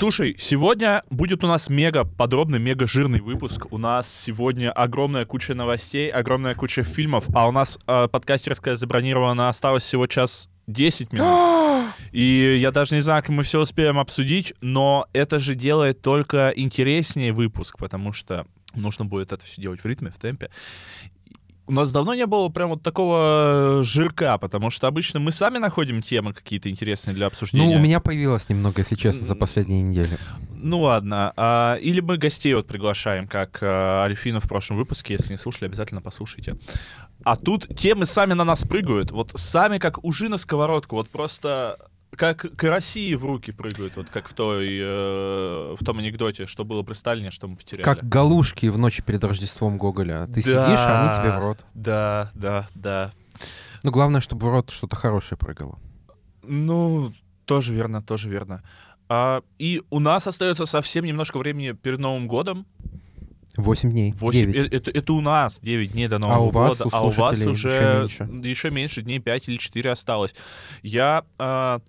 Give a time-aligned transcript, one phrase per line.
[0.00, 3.66] Слушай, сегодня будет у нас мега подробный, мега жирный выпуск.
[3.70, 9.50] У нас сегодня огромная куча новостей, огромная куча фильмов, а у нас э, подкастерская забронирована
[9.50, 11.84] осталось всего час 10 минут.
[12.12, 16.50] И я даже не знаю, как мы все успеем обсудить, но это же делает только
[16.56, 20.48] интереснее выпуск, потому что нужно будет это все делать в ритме, в темпе.
[21.70, 26.02] У нас давно не было прям вот такого жирка, потому что обычно мы сами находим
[26.02, 27.64] темы какие-то интересные для обсуждения.
[27.64, 30.18] Ну, у меня появилось немного, если честно, за последние недели.
[30.50, 31.32] Ну ладно.
[31.36, 35.14] А, или мы гостей вот приглашаем, как а, Альфина в прошлом выпуске.
[35.14, 36.56] Если не слушали, обязательно послушайте.
[37.22, 39.12] А тут темы сами на нас прыгают.
[39.12, 40.96] Вот сами как ужи на сковородку.
[40.96, 41.78] Вот просто
[42.16, 46.64] как к России в руки прыгают, вот как в той э, в том анекдоте, что
[46.64, 47.84] было при Сталине, что мы потеряли.
[47.84, 50.26] Как галушки в ночь перед Рождеством Гоголя.
[50.26, 51.64] Ты Да, сидишь, а они тебе в рот.
[51.74, 53.12] Да, да, да.
[53.82, 55.78] Ну, главное, чтобы в рот что-то хорошее прыгало.
[56.42, 57.12] Ну,
[57.46, 58.62] тоже верно, тоже верно.
[59.08, 62.66] А, и у нас остается совсем немножко времени перед Новым годом.
[63.56, 64.12] Восемь дней.
[64.12, 64.72] Восемь- Девять.
[64.72, 67.10] э- это, это у нас 9 дней до Нового у вас, года, у а у
[67.10, 68.48] вас уже еще меньше.
[68.48, 70.34] еще меньше, дней 5 или 4 осталось.
[70.82, 71.80] Я а,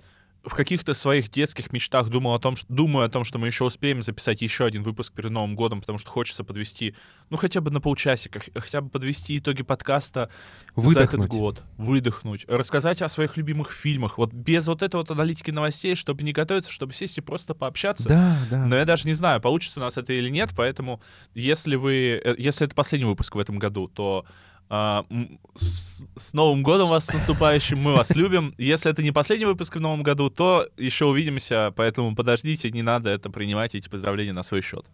[0.43, 3.63] в каких-то своих детских мечтах думал о том, что, думаю о том, что мы еще
[3.63, 6.95] успеем записать еще один выпуск перед Новым годом, потому что хочется подвести,
[7.29, 10.29] ну, хотя бы на полчасика, хотя бы подвести итоги подкаста
[10.75, 11.29] за этот Выдохнуть.
[11.29, 16.23] год, выдохнуть, рассказать о своих любимых фильмах, вот без вот этой вот аналитики новостей, чтобы
[16.23, 18.09] не готовиться, чтобы сесть и просто пообщаться.
[18.09, 18.65] Да, да.
[18.65, 21.01] Но я даже не знаю, получится у нас это или нет, поэтому
[21.35, 24.25] если вы, э, если это последний выпуск в этом году, то
[24.73, 25.05] а,
[25.53, 28.55] с, с Новым годом вас, с наступающим, мы вас любим.
[28.57, 33.09] Если это не последний выпуск в Новом году, то еще увидимся, поэтому подождите, не надо
[33.09, 34.85] это принимать, эти поздравления на свой счет.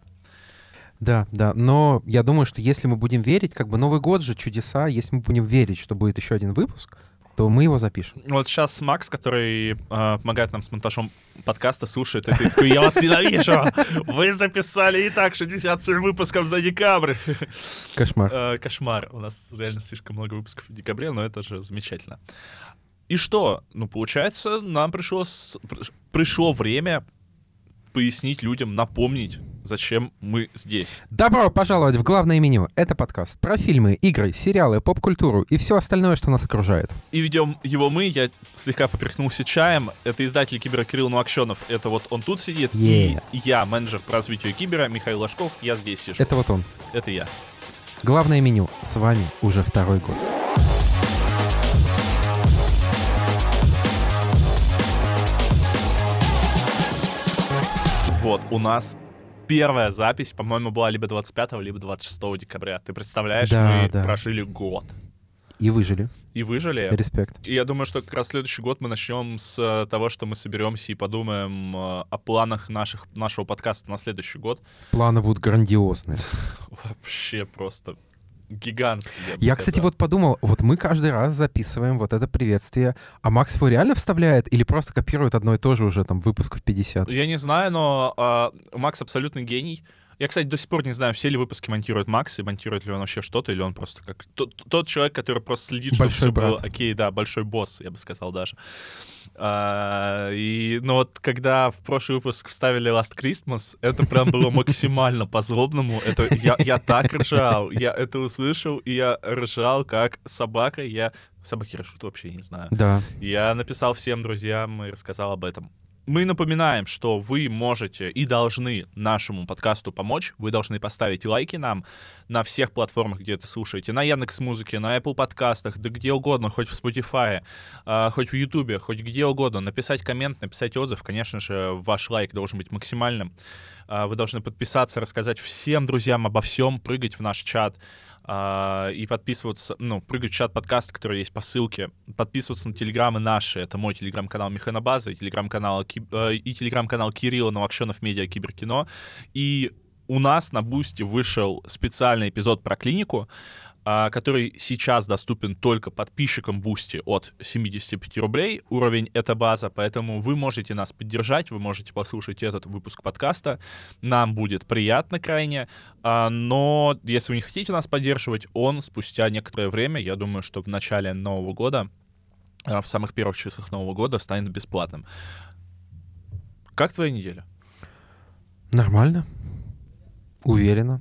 [0.98, 1.52] Да, да.
[1.54, 5.14] Но я думаю, что если мы будем верить, как бы Новый год же чудеса, если
[5.14, 6.98] мы будем верить, что будет еще один выпуск,
[7.38, 8.20] то мы его запишем.
[8.26, 11.12] Вот сейчас Макс, который а, помогает нам с монтажом
[11.44, 13.64] подкаста, слушает это и такой, я вас ненавижу!
[14.12, 17.14] Вы записали и так 67 выпусков за декабрь!
[17.94, 18.30] Кошмар.
[18.34, 19.08] Э, кошмар.
[19.12, 22.18] У нас реально слишком много выпусков в декабре, но это же замечательно.
[23.06, 23.62] И что?
[23.72, 25.56] Ну, получается, нам пришло, с-
[26.10, 27.04] пришло время
[27.92, 30.88] пояснить людям, напомнить, зачем мы здесь.
[31.10, 32.68] Добро пожаловать в главное меню.
[32.74, 36.90] Это подкаст про фильмы, игры, сериалы, поп-культуру и все остальное, что нас окружает.
[37.12, 39.90] И ведем его мы, я слегка поперхнулся чаем.
[40.04, 41.58] Это издатель Кибера Кирилл Нуакшенов.
[41.68, 42.74] Это вот он тут сидит.
[42.74, 43.22] Yeah.
[43.32, 45.52] И я, менеджер по развитию Кибера, Михаил Ложков.
[45.60, 46.20] Я здесь сижу.
[46.20, 46.64] Это вот он.
[46.92, 47.28] Это я.
[48.02, 48.68] Главное меню.
[48.82, 50.16] С вами уже второй год.
[58.22, 58.96] Вот, у нас
[59.48, 62.78] первая запись, по-моему, была либо 25 либо 26 декабря.
[62.80, 64.04] Ты представляешь, Да, мы да.
[64.04, 64.84] прожили год.
[65.58, 66.08] И выжили.
[66.34, 66.86] И выжили.
[66.90, 67.44] Респект.
[67.44, 70.36] И я думаю, что как раз следующий год мы начнем с э, того, что мы
[70.36, 74.62] соберемся и подумаем э, о планах наших, нашего подкаста на следующий год.
[74.92, 76.18] Планы будут грандиозные.
[76.84, 77.96] Вообще просто
[78.48, 79.14] гигантский.
[79.36, 83.56] бы Я, кстати, вот подумал, вот мы каждый раз записываем вот это приветствие, а Макс
[83.56, 87.10] его реально вставляет или просто копирует одно и то же уже там выпусков 50?
[87.10, 89.84] Я не знаю, но а, Макс абсолютный гений.
[90.18, 92.92] Я, кстати, до сих пор не знаю, все ли выпуски монтирует Макс, и монтирует ли
[92.92, 94.24] он вообще что-то, или он просто как...
[94.34, 96.64] Тот, тот человек, который просто следит, чтобы Большой все было брат.
[96.64, 98.56] окей, да, большой босс, я бы сказал даже.
[99.40, 105.26] А, и, ну вот, когда в прошлый выпуск вставили Last Christmas, это прям было максимально
[105.26, 106.00] по-злобному.
[106.04, 110.82] Это я, я так ржал, я это услышал, и я ржал как собака.
[110.82, 111.12] Я...
[111.42, 112.68] Собаки ржут вообще, я не знаю.
[112.70, 113.00] Да.
[113.20, 115.70] Я написал всем друзьям и рассказал об этом.
[116.08, 120.32] Мы напоминаем, что вы можете и должны нашему подкасту помочь.
[120.38, 121.84] Вы должны поставить лайки нам
[122.28, 123.92] на всех платформах, где это слушаете.
[123.92, 127.42] На Яндекс Музыке, на Apple подкастах, да где угодно, хоть в Spotify,
[127.84, 129.60] а, хоть в Ютубе, хоть где угодно.
[129.60, 131.02] Написать коммент, написать отзыв.
[131.02, 133.34] Конечно же, ваш лайк должен быть максимальным.
[133.86, 137.76] А, Вы должны подписаться, рассказать всем друзьям обо всем, прыгать в наш чат
[138.30, 143.20] а, и подписываться, ну, прыгать в чат подкаста, который есть по ссылке, подписываться на телеграммы
[143.20, 148.86] наши, это мой телеграм-канал Механобаза и телеграм-канал, э, и телеграм-канал Кирилла Новокшенов Медиа Киберкино.
[149.32, 149.72] И
[150.08, 153.30] у нас на Boosty вышел специальный эпизод про клинику,
[154.10, 158.60] который сейчас доступен только подписчикам Boosty от 75 рублей.
[158.68, 163.58] Уровень— это база, поэтому вы можете нас поддержать, вы можете послушать этот выпуск подкаста.
[164.02, 165.68] Нам будет приятно крайне.
[166.02, 170.62] А, Но если вы не хотите нас поддерживать, он спустя некоторое время, я думаю, что
[170.62, 171.88] в начале Нового года,
[172.64, 175.06] а, в самых первых числах Нового года станет бесплатным.
[176.74, 177.44] Как твоя неделя?
[178.70, 179.26] Нормально.
[180.44, 181.00] Уверенно.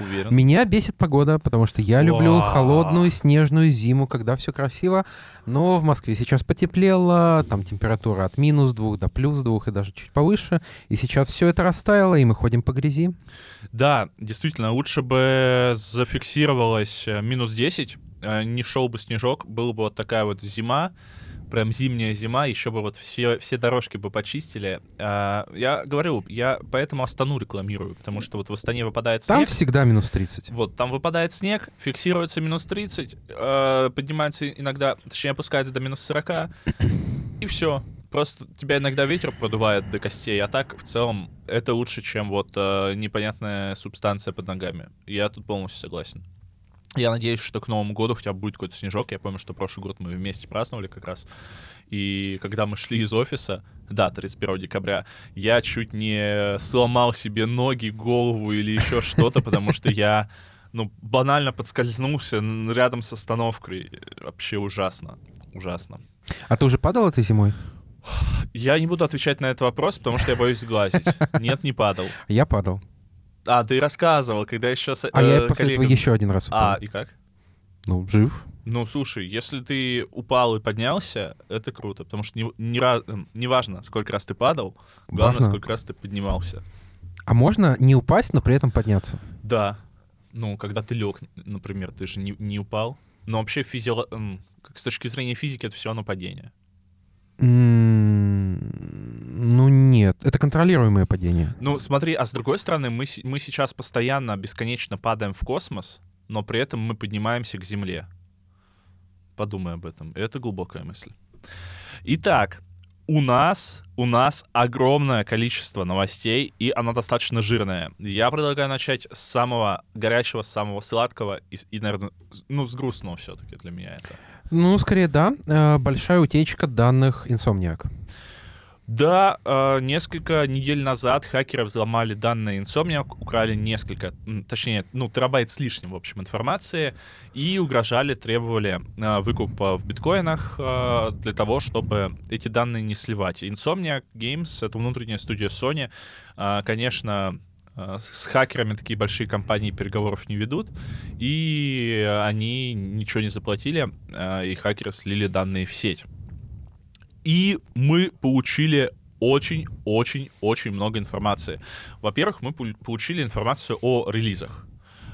[0.00, 0.34] Уверен.
[0.34, 2.52] Меня бесит погода, потому что я люблю Вау.
[2.52, 5.04] холодную снежную зиму, когда все красиво.
[5.46, 9.92] Но в Москве сейчас потеплело, там температура от минус двух до плюс двух и даже
[9.92, 10.60] чуть повыше.
[10.88, 13.12] И сейчас все это растаяло, и мы ходим по грязи.
[13.72, 19.84] Да, действительно, лучше бы зафиксировалось э, минус 10, э, не шел бы снежок, была бы
[19.84, 20.92] вот такая вот зима,
[21.52, 24.80] прям зимняя зима, еще бы вот все, все дорожки бы почистили.
[24.98, 29.48] А, Я говорю, я поэтому Астану рекламирую, потому что вот в Астане выпадает Там снег.
[29.50, 30.50] всегда минус 30.
[30.50, 36.48] Вот, там выпадает снег, фиксируется минус 30, э, поднимается иногда, точнее, опускается до минус 40,
[37.40, 37.82] и все.
[38.10, 42.48] Просто тебя иногда ветер продувает до костей, а так, в целом, это лучше, чем вот
[42.56, 44.88] э, непонятная субстанция под ногами.
[45.06, 46.24] Я тут полностью согласен.
[46.94, 49.12] Я надеюсь, что к Новому году хотя бы будет какой-то снежок.
[49.12, 51.26] Я помню, что прошлый год мы вместе праздновали как раз.
[51.88, 57.88] И когда мы шли из офиса, да, 31 декабря, я чуть не сломал себе ноги,
[57.88, 60.28] голову или еще что-то, потому что я,
[60.72, 63.90] ну, банально подскользнулся рядом с остановкой.
[64.20, 65.18] Вообще ужасно.
[65.54, 66.00] Ужасно.
[66.48, 67.52] А ты уже падал этой зимой?
[68.52, 71.06] Я не буду отвечать на этот вопрос, потому что я боюсь сглазить.
[71.40, 72.06] Нет, не падал.
[72.28, 72.80] Я падал.
[73.46, 76.74] А, ты рассказывал, когда еще с А я э, после этого еще один раз упал.
[76.74, 77.08] А, и как?
[77.86, 78.44] Ну, жив.
[78.64, 83.28] Ну, слушай, если ты упал и поднялся, это круто, потому что не, не, ра- эм,
[83.34, 84.76] не важно, сколько раз ты падал,
[85.08, 85.46] главное, Важно.
[85.46, 86.62] сколько раз ты поднимался.
[87.24, 89.18] А можно не упасть, но при этом подняться?
[89.42, 89.78] Да.
[90.32, 92.96] Ну, когда ты лег, например, ты же не, не упал.
[93.26, 94.06] Но вообще физио...
[94.62, 96.52] как с точки зрения физики это все равно падение.
[97.44, 98.58] Ну,
[99.68, 100.16] нет.
[100.22, 101.54] Это контролируемое падение.
[101.60, 106.44] Ну, смотри, а с другой стороны, мы, мы сейчас постоянно, бесконечно падаем в космос, но
[106.44, 108.06] при этом мы поднимаемся к Земле.
[109.36, 110.12] Подумай об этом.
[110.14, 111.10] Это глубокая мысль.
[112.04, 112.62] Итак,
[113.12, 117.90] у нас, у нас огромное количество новостей, и оно достаточно жирное.
[117.98, 122.10] Я предлагаю начать с самого горячего, с самого сладкого и, и, наверное,
[122.48, 124.16] ну, с грустного все-таки для меня это.
[124.50, 125.34] Ну, скорее, да.
[125.46, 127.86] Э, Большая утечка данных Insomniac.
[128.88, 134.12] Да, э, несколько недель назад хакеры взломали данные Insomniac, украли несколько,
[134.48, 136.92] точнее, ну, терабайт с лишним, в общем, информации,
[137.32, 143.44] и угрожали, требовали э, выкупа в биткоинах э, для того, чтобы эти данные не сливать.
[143.44, 145.90] Insomniac Games— это внутренняя студия Sony.
[146.64, 147.38] Конечно,
[147.76, 150.68] с хакерами такие большие компании переговоров не ведут,
[151.18, 153.88] и они ничего не заплатили,
[154.44, 156.04] и хакеры слили данные в сеть.
[157.24, 158.90] И мы получили
[159.20, 161.60] очень-очень-очень много информации.
[162.00, 164.66] Во-первых, мы пол- получили информацию о релизах.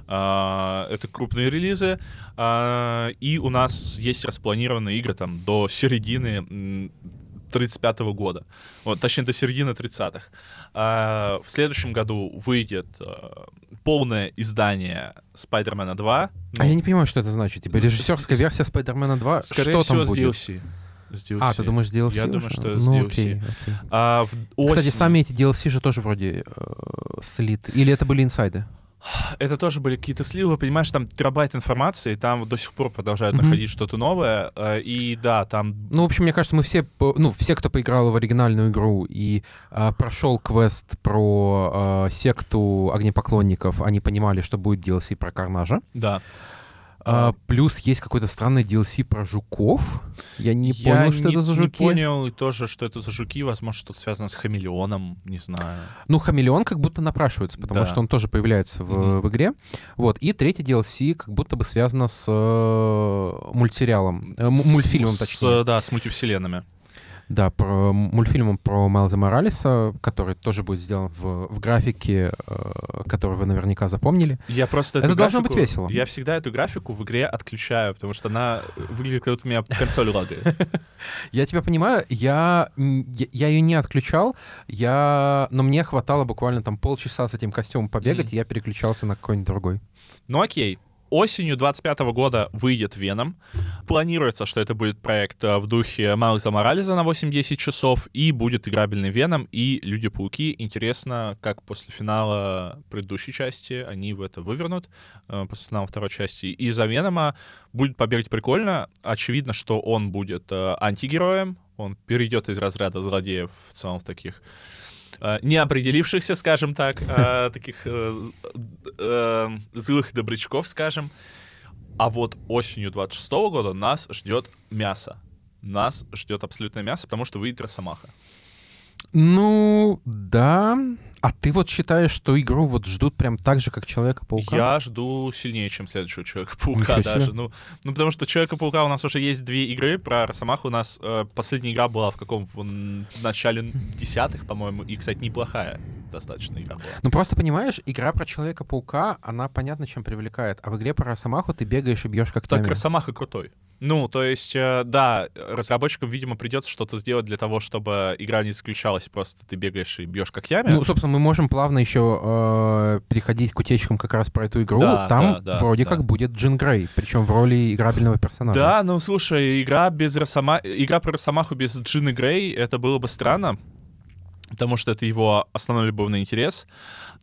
[0.07, 1.99] А, Это крупные релизы,
[2.37, 6.91] а, и у нас есть распланированные игры там до середины м,
[7.53, 8.45] 35 года.
[8.85, 10.23] Вот, точнее, до середины 30-х.
[10.75, 13.49] А, В следующем году выйдет а,
[13.85, 16.31] полное издание Spider-Man 2.
[16.59, 17.65] А я не понимаю, что это значит.
[17.65, 19.43] Типа режиссерская с- версия Спайдермена 2.
[19.43, 20.35] Скорее что всего, там с будет?
[20.35, 20.61] DLC.
[21.11, 21.39] С DLC.
[21.41, 22.51] А, ты думаешь, DLC Я думаю, уже?
[22.51, 23.07] что с ну, DLC.
[23.07, 23.75] окей, окей.
[23.91, 26.63] А в Кстати, осенью- сами эти DLC же тоже вроде э,
[27.23, 27.69] слит.
[27.75, 28.65] Или это были инсайды?
[29.39, 33.37] Это тоже были какие-то сливы, понимаешь, там терабайт информации, там вот до сих пор продолжают
[33.37, 33.45] Мгм.
[33.45, 35.77] находить что-то новое, э, и да, там...
[35.91, 39.45] Ну, в общем, мне кажется, мы все, ну, все, кто поиграл в оригинальную игру и
[39.71, 45.81] а, прошел квест про а, секту огнепоклонников, они понимали, что будет DLC про Карнажа.
[45.95, 46.21] Да.
[47.11, 49.81] А, плюс есть какой-то странный DLC про жуков.
[50.39, 51.79] Я не Я понял, что не- это за не жуки.
[51.79, 55.79] понял тоже, что это за жуки, возможно, что-то связано с хамелеоном, не знаю.
[56.09, 57.87] Ну, хамелеон как будто напрашивается, потому Да.
[57.87, 59.21] что он тоже появляется в, Мгм.
[59.23, 59.53] в игре.
[59.97, 60.19] Вот.
[60.19, 64.35] И третий DLC как будто бы связано с э, мультсериалом.
[64.37, 65.65] э, С- мультфильмом, с, точнее.
[65.65, 66.63] Да, с мультивселенными.
[67.29, 73.37] Да, про мультфильмом про Майлза Моралеса, который тоже будет сделан в, в графике, э, который
[73.37, 74.39] вы наверняка запомнили.
[74.49, 75.89] Я просто Это должно графику- быть весело.
[75.91, 79.63] Я всегда эту графику в игре отключаю, потому что она выглядит, как будто у меня
[79.63, 80.43] консоль лагает.
[81.33, 84.35] Я тебя понимаю, я, я, ее не отключал,
[84.67, 89.15] я, но мне хватало буквально там полчаса с этим костюмом побегать, и я переключался на
[89.15, 89.81] какой-нибудь другой.
[90.27, 90.79] Ну окей.
[91.11, 93.37] Осенью 25 года выйдет Веном.
[93.87, 98.69] Планируется, что это будет проект э, в духе Майлза Морализа на 8-10 часов, и будет
[98.69, 100.55] играбельный Веном и Люди-пауки.
[100.59, 104.89] Интересно, как после финала предыдущей части они в это вывернут,
[105.29, 106.47] э, после финала второй части.
[106.47, 107.37] И за Венома
[107.73, 108.89] будет побегать прикольно.
[109.03, 114.43] Очевидно, что он будет э, антигероем, он перейдет из разряда злодеев в целом в таких
[115.21, 121.11] э, неопределившихся, скажем так, э, таких э, злых добрячков, скажем.
[121.99, 125.19] А вот осенью 26 года нас ждет мясо.
[125.63, 128.09] Нас ждет абсолютное мясо, потому что выйдет Росомаха.
[129.13, 130.79] Ну, да.
[131.21, 134.57] А ты вот считаешь, что игру вот ждут прям так же, как Человека-паука?
[134.57, 137.33] Я жду сильнее, чем следующего Человека-паука даже.
[137.33, 137.51] Ну,
[137.85, 139.99] ну, потому что Человека-паука у нас уже есть две игры.
[139.99, 142.47] Про Росомаху у нас э, последняя игра была в каком?
[142.47, 144.85] В н- начале десятых, по-моему.
[144.85, 145.81] И, кстати, неплохая
[146.13, 146.87] достаточно игра была.
[147.03, 150.61] Ну просто понимаешь, игра про Человека-паука, она понятно, чем привлекает.
[150.63, 152.67] А в игре про Росомаху ты бегаешь и бьешь Так когтями.
[152.69, 153.51] Росомаха крутой.
[153.81, 158.51] Ну, то есть, э, да, разработчикам, видимо, придется что-то сделать для того, чтобы игра не
[158.51, 160.71] заключалась просто ты бегаешь и бьешь когтями.
[160.73, 164.81] Ну, собственно, мы можем плавно еще э, переходить к утечкам как раз про эту игру.
[164.81, 165.91] Да, Там да, да, вроде да.
[165.91, 168.59] как будет Джин Грей, причем в роли играбельного персонажа.
[168.59, 170.61] Да, ну слушай, игра без Росома...
[170.63, 173.59] игра про Росомаху без Джины Грей, это было бы странно,
[174.49, 176.67] потому что это его основной любовный интерес.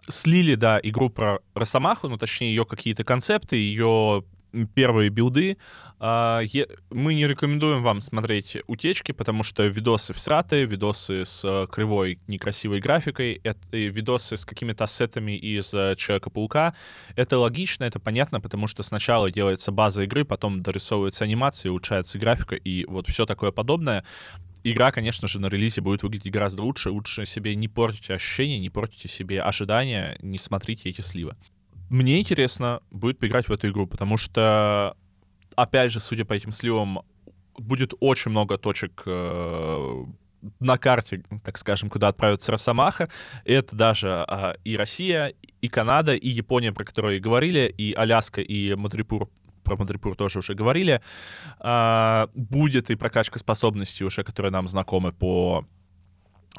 [0.07, 4.23] Слили, да, игру про Росомаху, ну, точнее, ее какие-то концепты, ее
[4.73, 5.57] первые билды.
[5.99, 6.41] А,
[6.89, 12.79] Мы не рекомендуем вам смотреть утечки, потому что видосы всратые, видосы с э, кривой, некрасивой
[12.79, 16.75] графикой, это видосы с какими-то ассетами из э, Человека-паука.
[17.15, 22.55] Это логично, это понятно, потому что сначала делается база игры, потом дорисовывается анимация, улучшается графика
[22.55, 24.03] и вот все такое подобное.
[24.67, 26.89] Игра, конечно же, на релизе будет выглядеть гораздо лучше.
[26.89, 31.35] Лучше себе не портите ощущения, не портите себе ожидания, не смотрите эти сливы.
[31.89, 34.95] Мне интересно будет поиграть в эту игру, потому что,
[35.55, 37.01] опять же, судя по этим сливам,
[37.57, 40.05] будет очень много точек э,
[40.59, 43.09] на карте, так скажем, куда отправится Росомаха.
[43.43, 48.75] Это даже а, и Россия, и Канада, и Япония, про которые говорили, и Аляска, и
[48.75, 49.29] Мадрипур,
[49.63, 51.01] про Мадрипур тоже уже говорили.
[51.59, 55.65] А, будет и прокачка способностей уже, которые нам знакомы по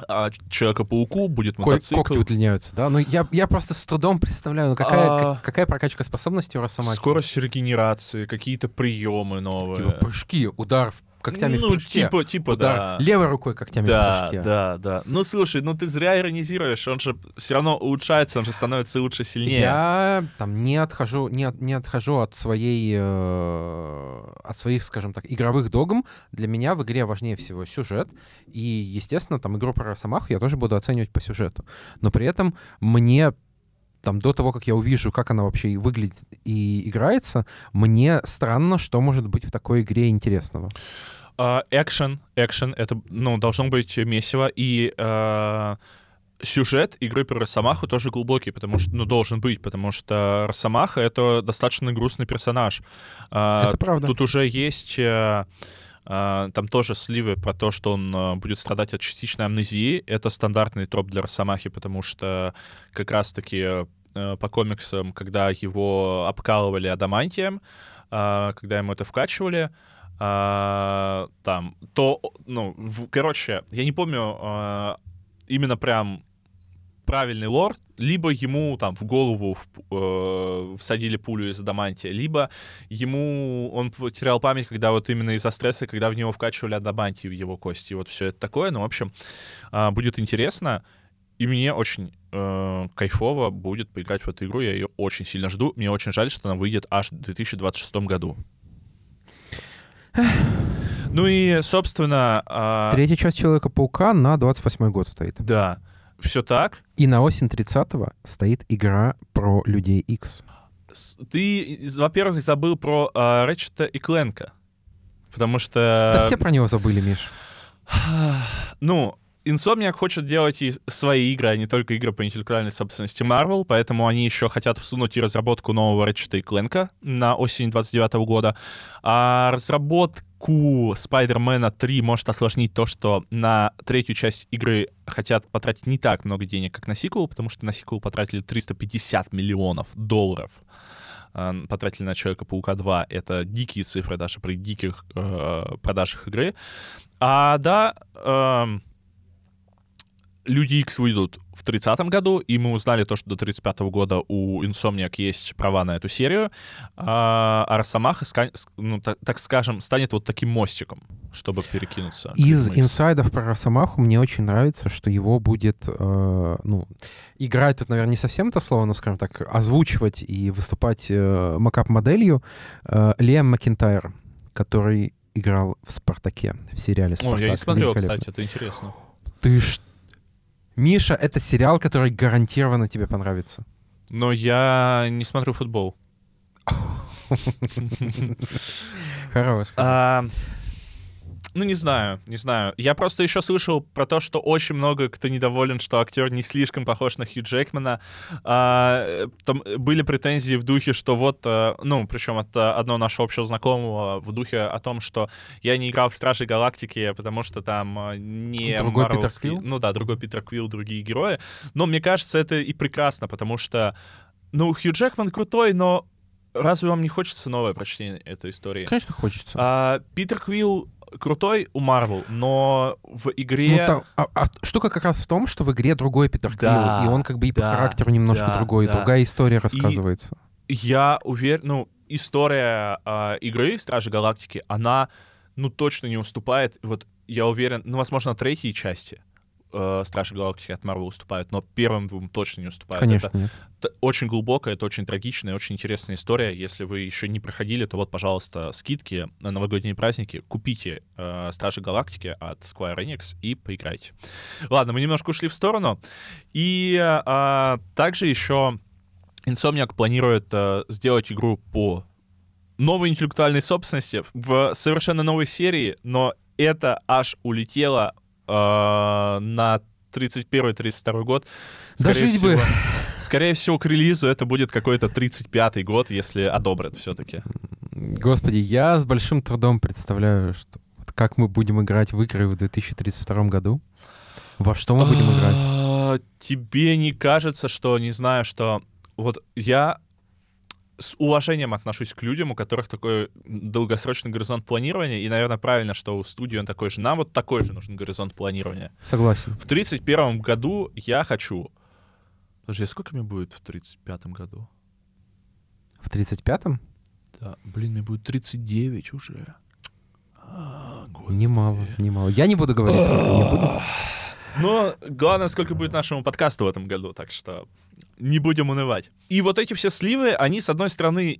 [0.07, 2.01] а, Человеку-пауку, будет Ко- мотоцикл.
[2.03, 2.89] когти удлиняются, да?
[2.89, 5.19] Ну, я, я просто с трудом представляю, ну, какая, А.
[5.35, 6.95] как- какая прокачка способностей у Росомахи?
[6.97, 9.77] Скорость регенерации, какие-то приемы новые.
[9.77, 12.01] Типа прыжки, удар в- когтями ну, в прыжке.
[12.01, 12.97] типа, типа, удар да.
[12.99, 14.41] левой рукой когтями в Да, прыжке.
[14.41, 15.03] да, да.
[15.05, 19.23] Ну, слушай, ну ты зря иронизируешь, он же все равно улучшается, он же становится лучше,
[19.23, 19.59] сильнее.
[19.59, 25.25] Я там не отхожу, не, от- не отхожу от своей, э, от своих, скажем так,
[25.27, 26.03] игровых догм.
[26.31, 28.07] Для меня в игре важнее всего сюжет.
[28.47, 31.65] И, естественно, там игру про Росомаху я тоже буду оценивать по сюжету.
[32.01, 33.33] Но при этом мне
[34.01, 36.15] там до того, как я увижу, как она вообще и выглядит
[36.45, 40.69] и играется, мне странно, что может быть в такой игре интересного.
[41.37, 45.77] А, Экшен, экшен, это, ну, должно быть месиво, и а,
[46.41, 51.41] сюжет игры про Росомаху тоже глубокий, потому что, ну, должен быть, потому что Росомаха— это
[51.41, 52.81] достаточно грустный персонаж.
[53.31, 54.07] А, Это правда.
[54.07, 54.97] Тут уже есть...
[54.99, 55.45] э,
[56.05, 60.03] а, Там тоже сливы про то, что он а, будет страдать от частичной амнезии.
[60.07, 62.53] Это стандартный троп для Росомахи, потому что
[62.93, 67.61] как раз-таки э, по комиксам, когда его обкалывали адамантием,
[68.09, 69.69] когда ему это вкачивали,
[70.19, 74.97] а, там, то, ну, в- короче, я не помню а,
[75.47, 76.23] именно прям
[77.05, 82.49] правильный лор, либо ему там в голову в- э, всадили пулю из адамантия, либо
[82.89, 87.33] ему он потерял память, когда вот именно из-за стресса, когда в него вкачивали адамантий в
[87.33, 87.93] его кости.
[87.93, 88.71] Вот все это такое.
[88.71, 89.13] Ну, в общем,
[89.71, 90.83] а, будет интересно.
[91.37, 94.59] И мне очень э, кайфово будет поиграть в эту игру.
[94.59, 95.71] Я ее очень сильно жду.
[95.75, 98.35] Мне очень жаль, что она выйдет аж в 2026 году.
[101.09, 105.35] Ну и, собственно, а, Третья часть Человека-паука на 28 год стоит.
[105.39, 105.79] да,
[106.19, 106.83] все так.
[106.95, 110.43] И на осень 30-го стоит игра про Людей X.
[111.31, 114.51] Ты, во-первых, забыл про а, Рэчета и Кленка.
[115.33, 116.11] Потому что...
[116.15, 117.29] Да все про него забыли, Миш.
[118.79, 119.17] Ну,
[119.47, 124.07] Insomniac хочет делать и свои игры, а не только игры по интеллектуальной собственности Marvel, поэтому
[124.07, 128.57] они еще хотят всунуть и разработку нового и Кленка на осень 29 года.
[129.03, 135.97] А разработку Спайдермена 3 может осложнить то, что на третью часть игры хотят потратить не
[135.97, 140.51] так много денег, как на сиквел, потому что на сиквел потратили 350 миллионов долларов
[141.33, 143.07] э, потратили на Человека-паука 2.
[143.09, 146.53] Это дикие цифры даже при диких э, продажах игры.
[147.19, 148.83] А да, эм,
[150.47, 154.63] Люди X выйдут в 30 году, и мы узнали то, что до 35 года у
[154.63, 156.51] Insomniac есть права на эту серию,
[156.95, 161.01] а, а с- ну, так, так скажем, станет вот таким мостиком,
[161.31, 162.31] чтобы перекинуться.
[162.35, 166.87] Из инсайдов про Росомаху мне очень нравится, что его будет, э, ну,
[167.39, 172.43] играть тут, наверное, не совсем это слово, но, скажем так, озвучивать и выступать э, макап-моделью
[172.85, 174.13] э, Лиам Макинтайр,
[174.53, 177.39] который играл в «Спартаке», в сериале О, «Спартак».
[177.41, 178.93] я не смотрел, кстати, это интересно.
[179.41, 179.79] Ты ж...
[180.77, 183.63] Миша, это сериал, который гарантированно тебе понравится.
[184.11, 185.97] Но я не смотрю футбол.
[189.33, 189.67] Хорош.
[191.57, 192.75] Ну, не знаю, не знаю.
[192.77, 196.85] Я просто еще слышал про то, что очень много кто недоволен, что актер не слишком
[196.85, 197.99] похож на Хью Джекмана.
[198.43, 203.43] А, там были претензии в духе, что вот, а, ну, причем это одно наше общего
[203.43, 205.29] знакомого в духе о том, что
[205.63, 209.61] я не играл в Стражи Галактики, потому что там а, не Другой Питер Марвелский- Квилл?
[209.63, 211.39] Ну да, другой Питер Квилл, другие герои.
[211.73, 213.95] Но мне кажется, это и прекрасно, потому что,
[214.51, 216.05] ну, Хью Джекман крутой, но
[216.53, 218.85] разве вам не хочется новое прочтение этой истории?
[218.85, 219.51] Конечно, хочется.
[219.55, 220.87] А, Питер Квилл
[221.19, 223.81] крутой у Марвел, но в игре...
[223.81, 226.99] Ну, там- а- а штука как раз в том, что в игре другой Питер Да,
[227.01, 228.93] Квилл, и он как бы и да, по характеру немножко да, другой, да.
[228.93, 230.37] другая история рассказывается.
[230.67, 235.09] Я уверен, ну, история а, игры Стражи Галактики, она,
[235.55, 236.77] ну, точно не уступает.
[236.83, 239.21] Вот я уверен, ну, возможно, третьей части
[239.71, 242.99] э, Стражи Галактики от Марвел уступают, но первым двум точно не уступают.
[242.99, 243.51] Конечно, Это нет.
[244.01, 246.53] очень глубокая, это очень трагичная, очень интересная история.
[246.53, 250.43] Если вы еще не проходили, то вот, пожалуйста, скидки на новогодние праздники.
[250.47, 254.13] Купите э, Стражи Галактики от Square Enix и поиграйте.
[254.69, 255.99] Ладно, мы немножко ушли в сторону.
[256.53, 258.79] И а, также еще
[259.45, 262.05] Insomniac планирует э, сделать игру по
[262.77, 269.81] новой интеллектуальной собственности в совершенно новой серии, но это аж улетело э, на
[270.13, 271.45] 31-32 год.
[271.99, 272.55] Дожить бы.
[272.57, 272.61] всего-
[273.17, 277.41] Скорее всего, к релизу это будет какой-то 35-й год, если одобрят все-таки.
[277.91, 280.79] Господи, я с большим трудом представляю, что
[281.15, 283.81] как мы будем играть в игры в 2032 году.
[284.59, 285.55] Во что мы будем играть?
[285.57, 288.81] А, Тебе не кажется, что, не знаю, что...
[289.15, 289.97] Вот я
[290.97, 296.17] с уважением отношусь к людям, у которых такой долгосрочный горизонт планирования, и, наверное, правильно, что
[296.17, 297.01] у студии он такой же.
[297.01, 298.91] Нам вот такой же нужен горизонт планирования.
[299.01, 299.55] Согласен.
[299.57, 301.71] В 31 году я хочу...
[302.61, 304.67] Подожди, а сколько мне будет в 35 году?
[305.99, 306.81] В 35-м?
[307.39, 309.55] Да, блин, мне будет 39 уже.
[310.35, 311.37] А, господи.
[311.37, 312.29] Немало, немало.
[312.29, 313.81] Я не буду говорить, сколько не буду.
[314.59, 317.67] Но главное, сколько будет нашему подкасту в этом году, так что
[318.19, 319.11] не будем унывать.
[319.29, 321.39] И вот эти все сливы, они, с одной стороны,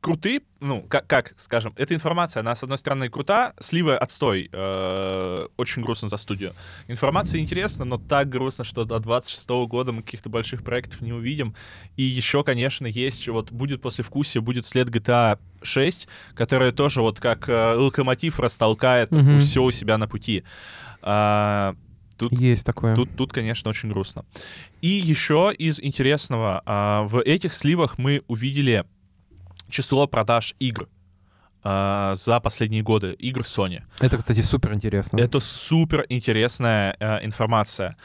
[0.00, 5.46] круты, ну, как, как скажем, эта информация, она, с одной стороны, крута, сливы отстой, э,
[5.56, 6.54] очень грустно за студию.
[6.88, 11.54] Информация интересна, но так грустно, что до 26 года мы каких-то больших проектов не увидим.
[11.96, 17.18] И еще, конечно, есть, вот будет после вкусия, будет след GTA 6, которая тоже вот
[17.18, 19.40] как э, локомотив растолкает Мгм.
[19.40, 20.44] все у себя на пути.
[21.00, 21.74] А,
[22.16, 22.94] тут Есть такое.
[22.94, 24.24] Тут, тут, конечно, очень грустно.
[24.80, 28.84] И еще из интересного, а, в этих сливах мы увидели
[29.68, 30.88] число продаж игр
[31.62, 33.82] а, за последние годы, игр Sony.
[34.00, 35.18] Это, кстати, супер интересно.
[35.18, 37.96] Это супер интересная э, информация.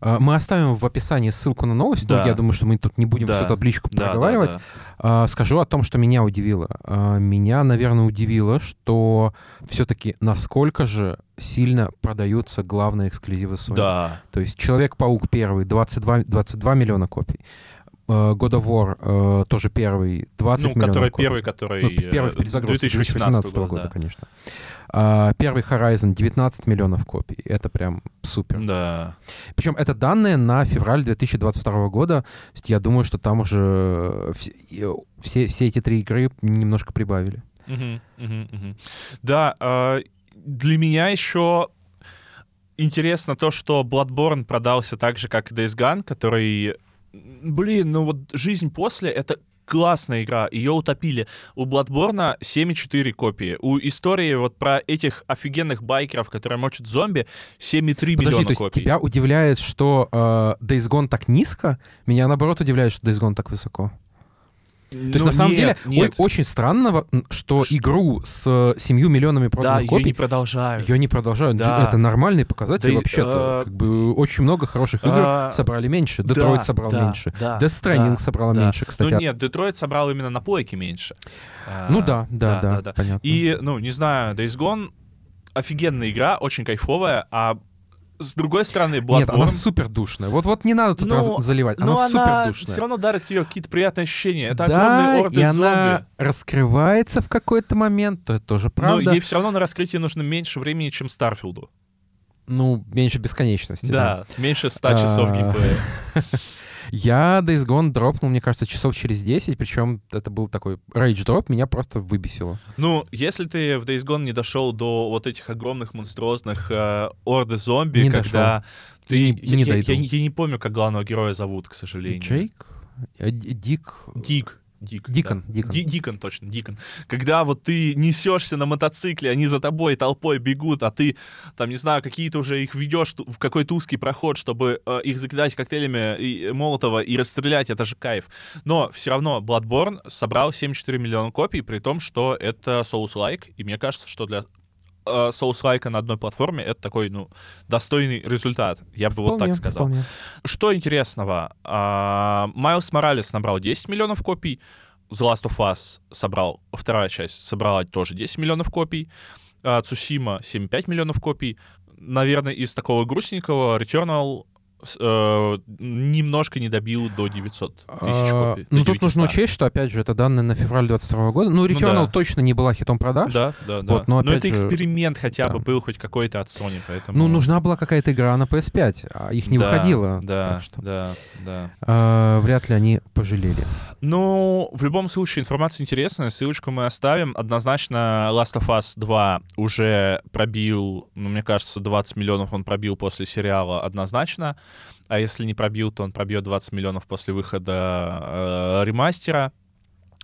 [0.00, 2.26] А, Мы оставим в описании ссылку на новость, но Да.
[2.26, 3.38] я думаю, что мы тут не будем Да.
[3.38, 4.50] всю табличку Да, да, проговаривать.
[4.50, 4.60] да.
[4.98, 6.68] А, Скажу о том, что меня удивило.
[6.84, 9.34] А, Меня, наверное, удивило, что
[9.68, 13.76] все-таки насколько же сильно продаются главные эксклюзивы Sony.
[13.76, 14.20] Да.
[14.30, 17.40] То есть Человек-паук первый 22, 22 миллиона копий.
[18.08, 18.96] Э, God of War
[19.42, 21.22] э, тоже первый 20 Ну, миллионов который копий.
[21.22, 24.26] первый, который Ну, первый в э, перезагрузке 2018 2018 года, года, конечно.
[24.94, 27.38] А, первый Horizon 19 миллионов копий.
[27.44, 28.62] Это прям супер.
[28.64, 29.16] да.
[29.54, 32.24] Причем это данные на февраль 2022 года.
[32.66, 37.42] Я думаю, что там уже все, все, эти три игры немножко прибавили.
[37.66, 38.76] Мгм, мгм, мгм.
[39.22, 40.02] Да, э,
[40.44, 41.68] для меня еще
[42.76, 46.76] интересно то, что Bloodborne продался так же, как и Days Gone, который...
[47.12, 51.26] Блин, ну вот «Жизнь после»— это классная игра, ее утопили.
[51.54, 53.56] У Bloodborne 7,4 копии.
[53.60, 57.26] У истории вот про этих офигенных байкеров, которые мочат зомби,
[57.58, 58.80] 7,3 Подожди, миллиона то есть копий.
[58.80, 61.78] тебя удивляет, что э, Days Gone так низко?
[62.06, 63.92] Меня, наоборот, удивляет, что Days Gone так высоко.
[64.92, 66.14] То есть, Ну, на самом нет, деле, нет.
[66.18, 70.12] о- очень странно, что Ш- игру с э, 7 миллионами да, проданных ее копий не
[70.12, 70.88] продолжают.
[70.88, 71.56] ее не продолжают.
[71.56, 71.86] Да.
[71.88, 73.60] Это нормальный показатель Да вообще-то.
[73.62, 76.22] э, Как бы очень много хороших игр а, собрали меньше.
[76.22, 77.32] Детройт Да, собрал да, меньше.
[77.40, 78.64] да, Death Stranding да, собрал да.
[78.64, 79.12] меньше, кстати.
[79.14, 81.14] Ну нет, Детройт собрал именно на плойке меньше.
[81.66, 83.20] А, Ну да, да, да, понятно.
[83.26, 84.90] И, ну, не знаю, Days Gone
[85.54, 87.58] офигенная игра, очень кайфовая, а
[88.22, 89.18] с другой стороны, Bloodborne...
[89.20, 90.28] Нет, она супер душная.
[90.30, 91.78] Вот, вот не надо тут Ну, раз- заливать.
[91.78, 92.72] но Она супер она душная.
[92.72, 94.48] все равно дарит тебе какие-то приятные ощущения.
[94.48, 96.06] Это да, огромные орды и она зомби.
[96.18, 99.02] раскрывается в какой-то момент, то это тоже правда.
[99.04, 101.70] Но ей все равно на раскрытие нужно меньше времени, чем Старфилду.
[102.48, 103.86] Ну, меньше бесконечности.
[103.86, 105.76] Да, меньше 100 часов А, геймплея.
[106.94, 111.48] Я Days Gone дропнул, мне кажется, часов через 10, причем это был такой рейдж дроп,
[111.48, 112.58] меня просто выбесило.
[112.76, 117.56] Ну, если ты в Days Gone не дошел до вот этих огромных монструозных э, орды
[117.56, 118.62] зомби, Не когда
[119.06, 119.16] ты...
[119.18, 122.20] И не- и не я, я- я не помню, как главного героя зовут, к сожалению.
[122.20, 122.66] Джейк?
[123.18, 123.94] Э, Дик?
[124.14, 124.58] Дик.
[124.82, 125.08] Дик.
[125.08, 125.52] Дикон, да.
[125.52, 125.70] Дикон.
[125.70, 126.76] Ди- Дикон, точно, Дикон.
[127.06, 131.16] Когда вот ты несешься на мотоцикле, они за тобой толпой бегут, а ты,
[131.56, 135.54] там, не знаю, какие-то уже их ведешь в какой-то узкий проход, чтобы э, их закидать
[135.54, 138.28] коктейлями и, Молотова и расстрелять, это же кайф.
[138.64, 143.78] Но все равно Bloodborne собрал 74 миллиона копий, при том, что это Souls-like, и мне
[143.78, 144.44] кажется, что для
[145.06, 147.28] э, Souls-like на одной платформе это такой, ну,
[147.68, 148.80] достойный результат.
[148.94, 149.86] Я бы вот Вполне, так сказал.
[149.86, 150.04] вполне.
[150.44, 151.54] Что интересного?
[151.64, 154.60] А, Майлз Моралес набрал 10 миллионов копий,
[155.10, 159.08] The Last of Us собрал, вторая часть собрала тоже 10 миллионов копий,
[159.62, 161.58] а, Цусима 7,5 миллионов копий.
[161.98, 164.44] Наверное, из такого грустненького Returnal
[164.98, 168.66] э, немножко не добил до 900 тысяч А, копий.
[168.70, 169.30] до Ну, тут нужно 900.
[169.30, 171.50] учесть, что, опять же, это данные на февраль 22 года.
[171.50, 172.06] Ну, Returnal да.
[172.06, 173.32] точно не была хитом продаж.
[173.32, 173.94] Да, да, да.
[173.94, 175.54] Вот, но но это же, эксперимент хотя да.
[175.54, 177.18] бы был хоть какой-то от Sony, поэтому...
[177.18, 180.20] Ну, нужна была какая-то игра на PS5, а их не Да, выходило.
[180.22, 181.10] Да, что, да,
[181.44, 181.70] да.
[181.80, 183.64] а, вряд ли они пожалели.
[184.00, 187.34] Ну, в любом случае, информация интересная, ссылочку мы оставим.
[187.36, 193.26] Однозначно, Last of Us 2 уже пробил, ну, мне кажется, 20 миллионов он пробил после
[193.26, 194.56] сериала однозначно.
[195.12, 199.52] А если не пробил, то он пробьет 20 миллионов после выхода э, ремастера.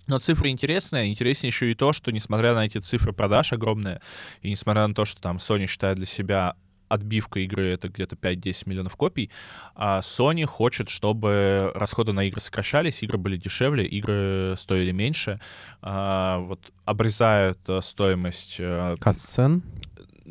[0.07, 1.11] Но цифры интересные.
[1.11, 4.01] Интереснее еще и то, что, несмотря на эти цифры продаж огромные,
[4.41, 6.55] и несмотря на то, что там Sony считает для себя
[6.87, 9.29] отбивка игры это где-то 5-10 миллионов копий,
[9.75, 15.39] а Sony хочет, чтобы расходы на игры сокращались, игры были дешевле, игры стоили меньше,
[15.83, 19.61] а, вот обрезают э, стоимость, э, Касцен.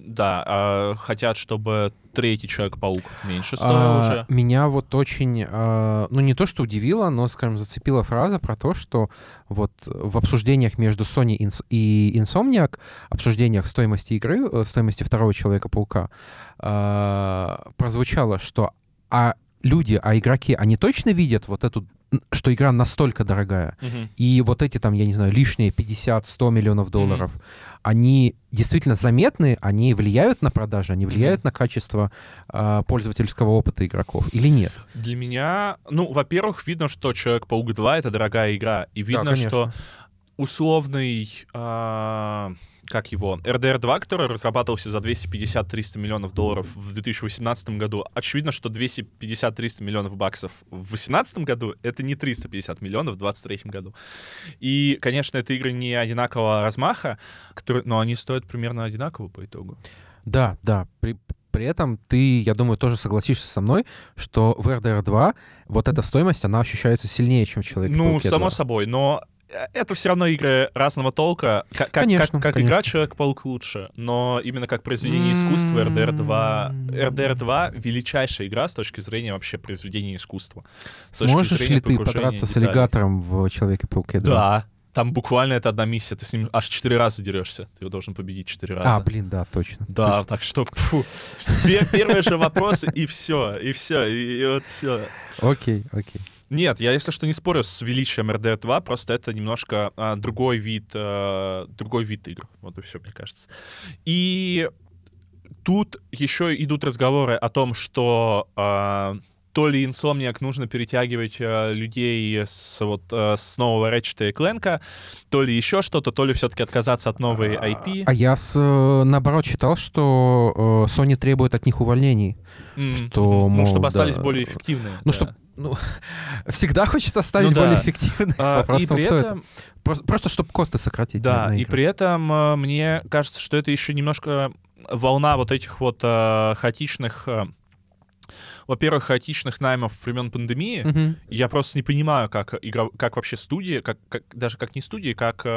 [0.08, 4.26] Да, а, хотят, чтобы третий Человек-паук меньше стоил А, уже.
[4.28, 8.74] Меня вот очень, а, ну не то что удивило, но, скажем, зацепила фраза про то,
[8.74, 9.10] что
[9.48, 11.36] вот в обсуждениях между Sony
[11.70, 12.78] и Insomniac,
[13.10, 16.08] обсуждениях стоимости игры, э, стоимости второго Человека-паука,
[16.58, 18.70] а, прозвучало, что
[19.10, 21.86] а люди, а игроки, они точно видят вот эту,
[22.32, 24.08] что игра настолько дорогая, Мгм.
[24.16, 27.32] и вот эти там, я не знаю, лишние 50-100 миллионов долларов,
[27.88, 32.12] они действительно заметны, они влияют на продажи, они влияют на качество
[32.46, 34.72] а, пользовательского опыта игроков или нет?
[34.92, 39.48] Для меня, ну, во-первых, видно, что Человек-паук 2— это дорогая игра, и видно, конечно.
[39.48, 39.72] что
[40.36, 42.52] условный, а,
[42.88, 48.68] как его, RDR 2, который разрабатывался за 250-300 миллионов долларов в 2018 году, очевидно, что
[48.68, 53.94] 250-300 миллионов баксов в 2018 году— это не 350 миллионов в 2023 году.
[54.60, 57.18] И, конечно, это игры не одинакового размаха,
[57.54, 59.76] которые, но они стоят примерно одинаково по итогу.
[60.24, 60.86] Да, да.
[61.00, 61.16] При,
[61.50, 63.84] при этом ты, я думаю, тоже согласишься со мной,
[64.16, 65.34] что в RDR 2
[65.66, 69.22] вот эта стоимость, она ощущается сильнее, чем в человек Ну, само собой, но
[69.72, 71.64] это все равно игры разного толка.
[71.74, 72.68] Как, Конечно, как, как конечно.
[72.70, 76.66] игра Человек-паук лучше, но именно как произведение искусства RDR 2...
[76.70, 76.88] М.
[76.88, 80.64] RDR 2— величайшая игра с точки зрения вообще произведения искусства.
[81.20, 84.34] Можешь ли ты подраться с аллигатором в Человеке-пауке 2?
[84.34, 84.64] Да.
[84.94, 86.16] Там буквально это одна миссия.
[86.16, 87.64] Ты с ним аж четыре раза дерешься.
[87.78, 88.96] Ты его должен победить четыре раза.
[88.96, 89.86] А, блин, да, точно.
[89.88, 90.24] Да, Точно.
[90.24, 91.04] так что фу,
[91.62, 95.06] пе- первые же вопросы, и все, и все, и вот все.
[95.40, 96.20] Окей, окей.
[96.50, 100.56] Нет, я, если что, не спорю с величием RDR 2, просто это немножко а, другой
[100.58, 102.48] вид, а, другой вид игр.
[102.62, 103.46] Вот и все, мне кажется.
[104.06, 104.70] И
[105.62, 109.18] тут еще идут разговоры о том, что а,
[109.52, 114.80] то ли Insomniac нужно перетягивать а, людей с, вот, а, с нового Ratchet и Clank,
[115.30, 118.04] то ли еще что-то, то ли все-таки отказаться от новой IP.
[118.06, 122.36] А я, с, э, наоборот, считал, что э, Sony требует от них увольнений.
[122.76, 123.58] М, что, мгм.
[123.58, 124.22] Ну, чтобы мол, остались да.
[124.22, 124.94] более эффективные.
[125.04, 125.12] Ну, да.
[125.12, 125.76] что, ну,
[126.46, 127.62] всегда хочет оставить Ну да.
[127.62, 128.36] более эффективных.
[128.38, 129.26] А, Вопрос и при кто это.
[129.26, 129.44] этом,
[129.82, 131.22] Просто, просто чтобы косты сократить.
[131.22, 134.52] Да, и при этом э, мне кажется, что это еще немножко
[134.90, 137.46] волна вот этих вот э, хаотичных, э,
[138.68, 140.82] во-первых, хаотичных наймов времен пандемии.
[140.82, 141.16] Мгм.
[141.28, 145.14] Я просто не понимаю, как, игра, как вообще студии, как, как, даже как не студии,
[145.14, 145.48] как э,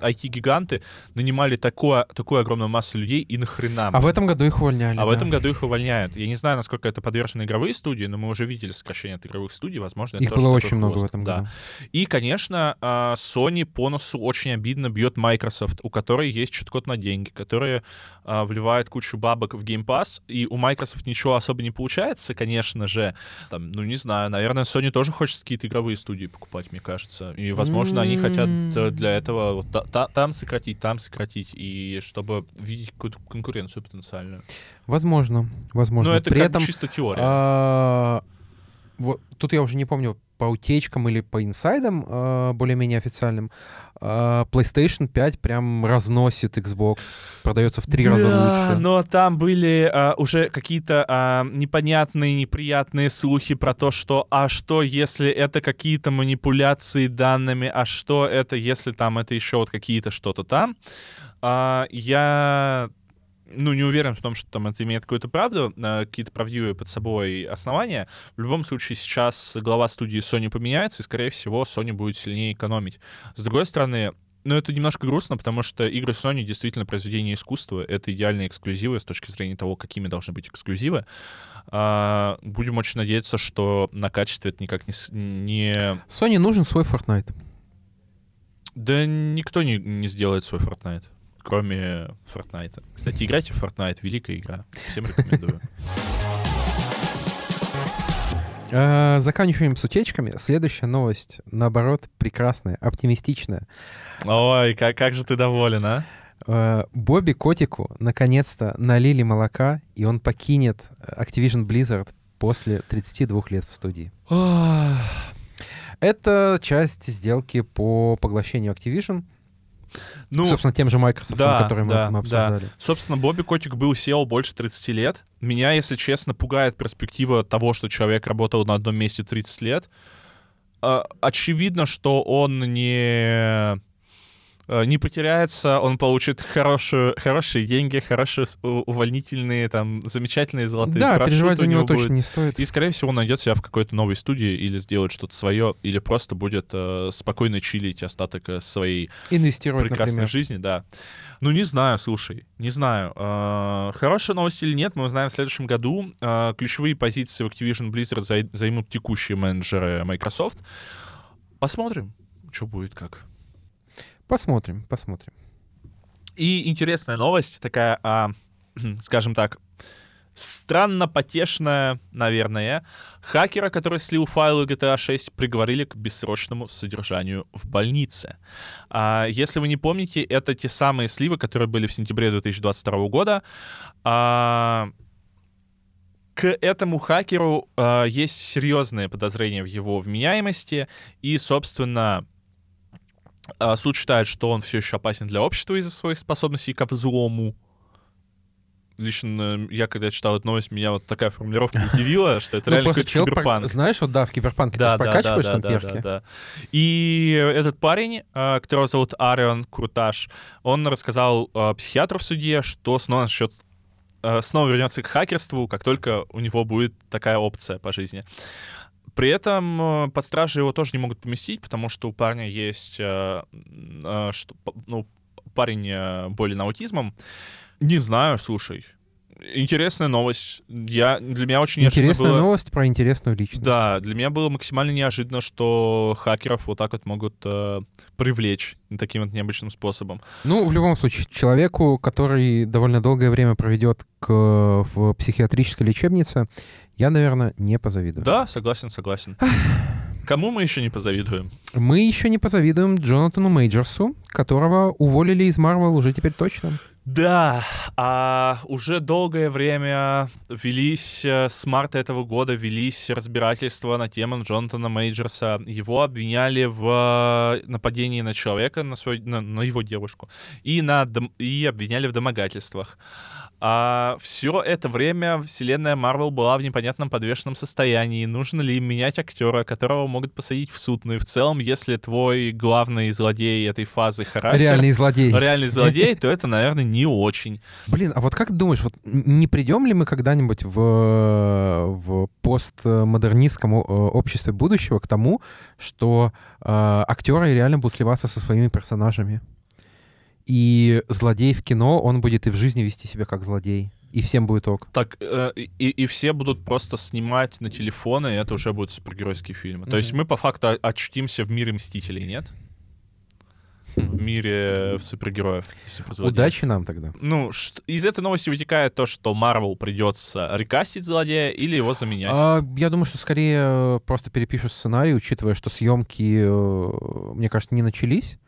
[0.00, 0.82] IT-гиганты
[1.14, 3.88] нанимали такое, такую огромную массу людей и нахрена.
[3.88, 4.98] А в этом году их увольняли.
[4.98, 5.16] А в да.
[5.16, 6.16] этом году их увольняют.
[6.16, 9.52] Я не знаю, насколько это подвержено игровые студии, но мы уже видели сокращение от игровых
[9.52, 9.78] студий.
[9.78, 11.10] Возможно, это Их было очень много в хвост.
[11.10, 11.36] этом Да.
[11.36, 11.48] году.
[11.92, 16.96] И, конечно, а, Sony по носу очень обидно бьет Microsoft, у которой есть чуть-код на
[16.96, 17.84] деньги, которые
[18.24, 21.99] а, вливают кучу бабок в Game Pass, и у Microsoft ничего особо не получается,
[22.34, 23.14] конечно же.
[23.50, 27.32] Там, ну, не знаю, наверное, Sony тоже хочет какие-то игровые студии покупать, мне кажется.
[27.32, 32.44] И, возможно, они хотят для этого вот та- та- там сократить, там сократить, и чтобы
[32.58, 34.42] видеть какую-то конкуренцию потенциальную.
[34.86, 36.12] Возможно, возможно.
[36.12, 38.22] Но это При этом чисто теория.
[39.00, 43.50] Вот тут я уже не помню, по утечкам или по инсайдам э, более-менее официальным,
[44.00, 48.80] э, PlayStation 5 прям разносит Xbox, продается в три да, раза лучше.
[48.80, 54.82] но там были а, уже какие-то а, непонятные, неприятные слухи про то, что а что,
[54.82, 60.42] если это какие-то манипуляции данными, а что это, если там это еще вот какие-то что-то
[60.42, 60.74] там.
[61.42, 62.88] А, я
[63.54, 66.88] ну, не уверен в том, что там это имеет какую-то правду, э, какие-то правдивые под
[66.88, 68.08] собой основания.
[68.36, 73.00] В любом случае, сейчас глава студии Sony поменяется, и, скорее всего, Sony будет сильнее экономить.
[73.34, 74.12] С другой стороны,
[74.44, 77.82] ну, это немножко грустно, потому что игры Sony действительно произведение искусства.
[77.82, 81.04] Это идеальные эксклюзивы с точки зрения того, какими должны быть эксклюзивы.
[81.66, 84.94] А, будем очень надеяться, что на качестве это никак не...
[85.12, 85.72] не...
[86.08, 87.34] Sony нужен свой Fortnite.
[88.74, 91.04] Да никто не, не сделает свой Fortnite
[91.42, 92.82] кроме Fortnite.
[92.94, 94.64] Кстати, играйте в Fortnite, великая игра.
[94.88, 95.60] Всем рекомендую.
[98.72, 100.32] А, заканчиваем с утечками.
[100.38, 103.66] Следующая новость, наоборот, прекрасная, оптимистичная.
[104.24, 106.04] Ой, как, как же ты доволен, а?
[106.46, 106.86] а?
[106.94, 114.12] Бобби Котику наконец-то налили молока, и он покинет Activision Blizzard после 32 лет в студии.
[115.98, 119.24] Это часть сделки по поглощению Activision—
[120.30, 122.64] ну, Собственно, тем же Microsoft, да, который да, мы, мы обсуждали.
[122.64, 122.70] Да.
[122.78, 125.24] Собственно, Бобби Котик был SEO больше 30 лет.
[125.40, 129.90] Меня, если честно, пугает перспектива того, что человек работал на одном месте 30 лет.
[130.82, 133.80] А, очевидно, что он не
[134.84, 141.66] не потеряется, он получит хорошую, хорошие деньги, хорошие увольнительные, там, замечательные золотые Да, переживать за
[141.66, 142.10] него точно будет.
[142.12, 142.58] не стоит.
[142.58, 145.98] И, скорее всего, он найдет себя в какой-то новой студии или сделает что-то свое, или
[145.98, 150.28] просто будет э, спокойно чилить остаток э, своей Инвестировать, прекрасной например.
[150.28, 150.84] жизни, да.
[151.40, 153.12] Ну, не знаю, слушай, не знаю.
[153.16, 156.12] Э, хорошая новость или нет, мы узнаем в следующем году.
[156.20, 160.58] Э, ключевые позиции в Activision Blizzard зай займут текущие менеджеры Microsoft.
[161.58, 162.12] Посмотрим,
[162.52, 163.24] что будет как.
[164.30, 165.32] Посмотрим, посмотрим.
[166.36, 168.30] И интересная новость такая, а,
[169.00, 169.58] скажем так,
[170.34, 172.86] странно потешная, наверное.
[173.22, 178.36] Хакера, который слил файлы GTA 6, приговорили к бессрочному содержанию в больнице.
[178.88, 183.42] А, если вы не помните, это те самые сливы, которые были в сентябре 2022 года.
[184.04, 184.90] А,
[186.34, 190.86] к этому хакеру а, есть серьезные подозрения в его вменяемости,
[191.20, 192.24] и, собственно,
[193.76, 197.54] суд считает, что он все еще опасен для общества из-за своих способностей ко взлому.
[199.00, 202.90] Лично я, когда читал эту новость, меня вот такая формулировка удивила, что это ну, реально
[202.90, 203.66] какой-то киберпанк.
[203.66, 206.22] Знаешь, вот да, в киберпанке ты прокачиваешь там перки.
[206.70, 210.28] И этот парень, а, которого зовут Арион Круташ,
[210.62, 213.52] он рассказал а, психиатру в суде, что снова насчет
[214.42, 218.22] снова вернется к хакерству, как только у него будет такая опция по жизни.
[219.14, 222.96] При этом э, под стражей его тоже не могут поместить, потому что у парня есть,
[223.00, 224.54] э, э, что,
[224.86, 225.06] ну,
[225.54, 227.14] парень болен аутизмом.
[227.80, 228.84] Не знаю, слушай.
[229.54, 230.62] Интересная новость.
[230.68, 232.38] Я, для меня очень Интересная было...
[232.38, 233.62] новость про интересную личность.
[233.62, 237.80] Да, для меня было максимально неожиданно, что хакеров вот так вот могут э,
[238.16, 240.20] привлечь таким вот необычным способом.
[240.44, 246.46] Ну, в любом случае, человеку, который довольно долгое время проведет к, в психиатрической лечебнице,
[246.96, 248.24] я, наверное, не позавидую.
[248.24, 249.36] Да, согласен, согласен.
[250.26, 251.50] Кому мы еще не позавидуем?
[251.74, 256.78] Мы еще не позавидуем Джонатану Мейджерсу, которого уволили из Марвел уже теперь точно.
[257.12, 257.64] Да,
[257.96, 264.88] а уже долгое время велись, э, с марта этого года велись разбирательства на тему Джонатана
[264.88, 265.60] Мейджерса.
[265.66, 270.28] Его обвиняли в нападении на человека, на, свой, на, на его девушку,
[270.62, 272.96] и, на, и обвиняли в домогательствах.
[273.62, 278.24] А все это время вселенная Марвел была в непонятном подвешенном состоянии.
[278.24, 281.04] Нужно ли менять актера, которого могут посадить в суд?
[281.04, 284.60] Ну и в целом, если твой главный злодей этой фазы Харасер...
[284.60, 285.30] Реальный злодей.
[285.30, 287.60] Реальный злодей, то это, наверное, не очень.
[287.86, 293.72] Блин, а вот как ты думаешь, вот не придем ли мы когда-нибудь в, в постмодернистском
[293.74, 295.40] обществе будущего к тому,
[295.78, 296.64] что э,
[297.08, 299.40] актеры реально будут сливаться со своими персонажами?
[300.46, 303.92] И злодей в кино, он будет и в жизни вести себя как злодей.
[304.10, 304.88] И всем будет ок.
[304.92, 309.54] Так, э, и, и все будут просто снимать на телефоны, и это уже будут супергеройские
[309.54, 309.86] фильмы.
[309.86, 309.90] Mm-hmm.
[309.90, 312.52] То есть мы по факту очутимся в мире Мстителей, нет?
[314.08, 315.64] В мире супергероев.
[316.18, 317.12] Удачи нам тогда.
[317.20, 317.50] Ну,
[317.86, 322.30] из этой новости вытекает то, что Марвел придется рекастить злодея или его заменять.
[322.32, 327.74] А, я думаю, что скорее э, просто перепишут сценарий, учитывая, что съемки, э, мне кажется,
[327.74, 328.38] не начались.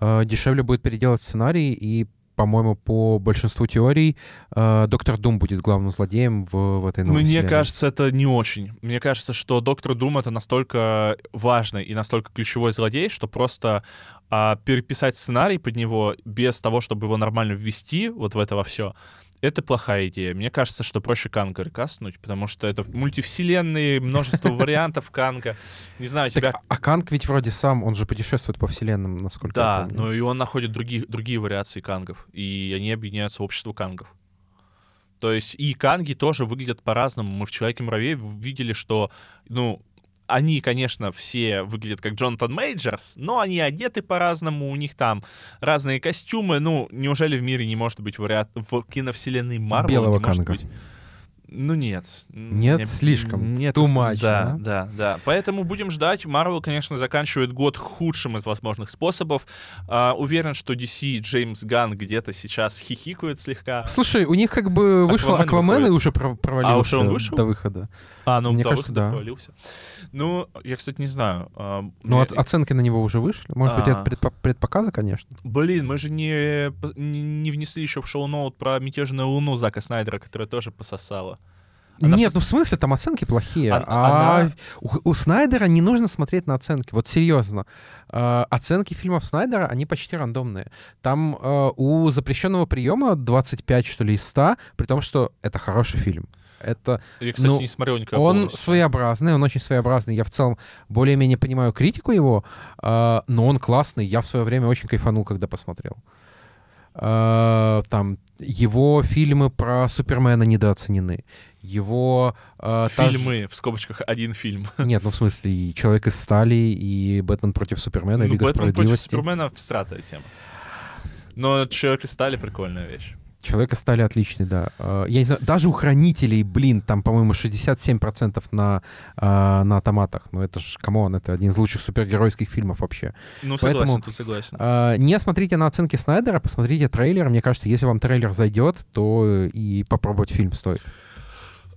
[0.00, 2.06] Дешевле будет переделать сценарий и
[2.38, 4.16] по-моему, по большинству теорий
[4.54, 7.48] э, Доктор Дум будет главным злодеем в, в этой новой Мне вселенной.
[7.48, 8.70] кажется, это не очень.
[8.80, 13.82] Мне кажется, что Доктор Дум это настолько важный и настолько ключевой злодей, что просто
[14.30, 18.62] а, переписать сценарий под него без того, чтобы его нормально ввести вот в это во
[18.62, 18.94] все,
[19.40, 20.34] это плохая идея.
[20.34, 25.56] Мне кажется, что проще Канга рекастнуть, потому что это мультивселенные, множество вариантов Канга.
[25.98, 26.60] Не знаю, Так, тебя...
[26.68, 30.38] а Канг ведь вроде сам, он же путешествует по вселенным, насколько Да, но и он
[30.38, 34.14] находит другие, другие вариации кангов, и они объединяются в общество кангов.
[35.20, 37.30] То есть и канги тоже выглядят по-разному.
[37.30, 39.10] Мы в «Человеке-муравее» видели, что,
[39.48, 39.82] ну,
[40.28, 45.22] они, конечно, все выглядят как Джонатан Мейджерс, но они одеты по-разному, у них там
[45.60, 46.60] разные костюмы.
[46.60, 50.02] Ну, неужели в мире не может быть вариант в киновселенной Марвел?
[50.02, 50.52] Белого Канга.
[50.52, 50.66] быть?
[51.50, 52.04] Ну нет.
[52.28, 53.54] Нет, Не- слишком.
[53.54, 55.18] Нет, Too much, да, да, да.
[55.24, 56.26] Поэтому будем ждать.
[56.26, 59.46] Марвел, конечно, заканчивает год худшим из возможных способов.
[59.88, 63.86] А, уверен, что DC и Джеймс Ганн где-то сейчас хихикают слегка.
[63.86, 67.08] Слушай, у них как бы вышел Аквамен Аквамен и уже про- провалился А, уже он
[67.08, 67.34] вышел?
[67.34, 67.88] до выхода.
[68.36, 69.08] А, ну Мне да, кажется, да.
[69.10, 69.52] провалился.
[70.12, 71.50] Ну, я, кстати, не знаю.
[71.56, 73.50] А, Ну, мне- от- оценки на него уже вышли.
[73.54, 74.04] Может быть, это А.
[74.04, 75.28] предпо- предпоказы, конечно.
[75.44, 80.18] Блин, мы же не, не, не внесли еще в шоу-ноут про мятежную луну Зака Снайдера,
[80.18, 81.38] которая тоже пососала.
[82.00, 83.72] Она Нет, просто- ну в смысле, там оценки плохие.
[83.72, 86.90] Она- а она- у, у Снайдера не нужно смотреть на оценки.
[86.94, 87.66] Вот серьезно.
[88.08, 90.70] А, оценки фильмов Снайдера, они почти рандомные.
[91.02, 95.98] Там а, у запрещенного приема 25, что ли, из 100, при том, что это хороший
[95.98, 96.28] фильм.
[96.60, 98.28] Это Я, кстати, Ну, не смотрел никакого.
[98.28, 98.58] он полностью.
[98.58, 100.14] своеобразный, он очень своеобразный.
[100.16, 102.44] Я в целом более-менее понимаю критику его,
[102.78, 104.04] а, но он классный.
[104.04, 105.96] Я в свое время очень кайфанул, когда посмотрел.
[106.94, 111.24] А, там его фильмы про Супермена недооценены.
[111.60, 114.66] Его та же- Фильмы, в скобочках, один фильм.
[114.78, 118.46] Нет, ну в смысле и Человек из стали, и Бэтмен против Супермена, и Ну, Лига
[118.46, 119.10] Бэтмен против справедливости.
[119.10, 120.22] Супермена всратая тема.
[121.36, 123.14] Но Человек из стали прикольная вещь.
[123.40, 124.70] Человек из стали отличный, да.
[124.78, 128.82] А, Я не знаю, даже у хранителей, блин, там, по-моему, 67% на,
[129.16, 130.24] а, на автоматах.
[130.32, 133.14] Ну это ж, come on, это один из лучших супергеройских фильмов вообще.
[133.42, 134.56] Ну, Поэтому- согласен, тут согласен.
[134.60, 137.28] А, Не смотрите на оценки Снайдера, посмотрите трейлер.
[137.28, 140.82] Мне кажется, если вам трейлер зайдет, то и попробовать фильм стоит.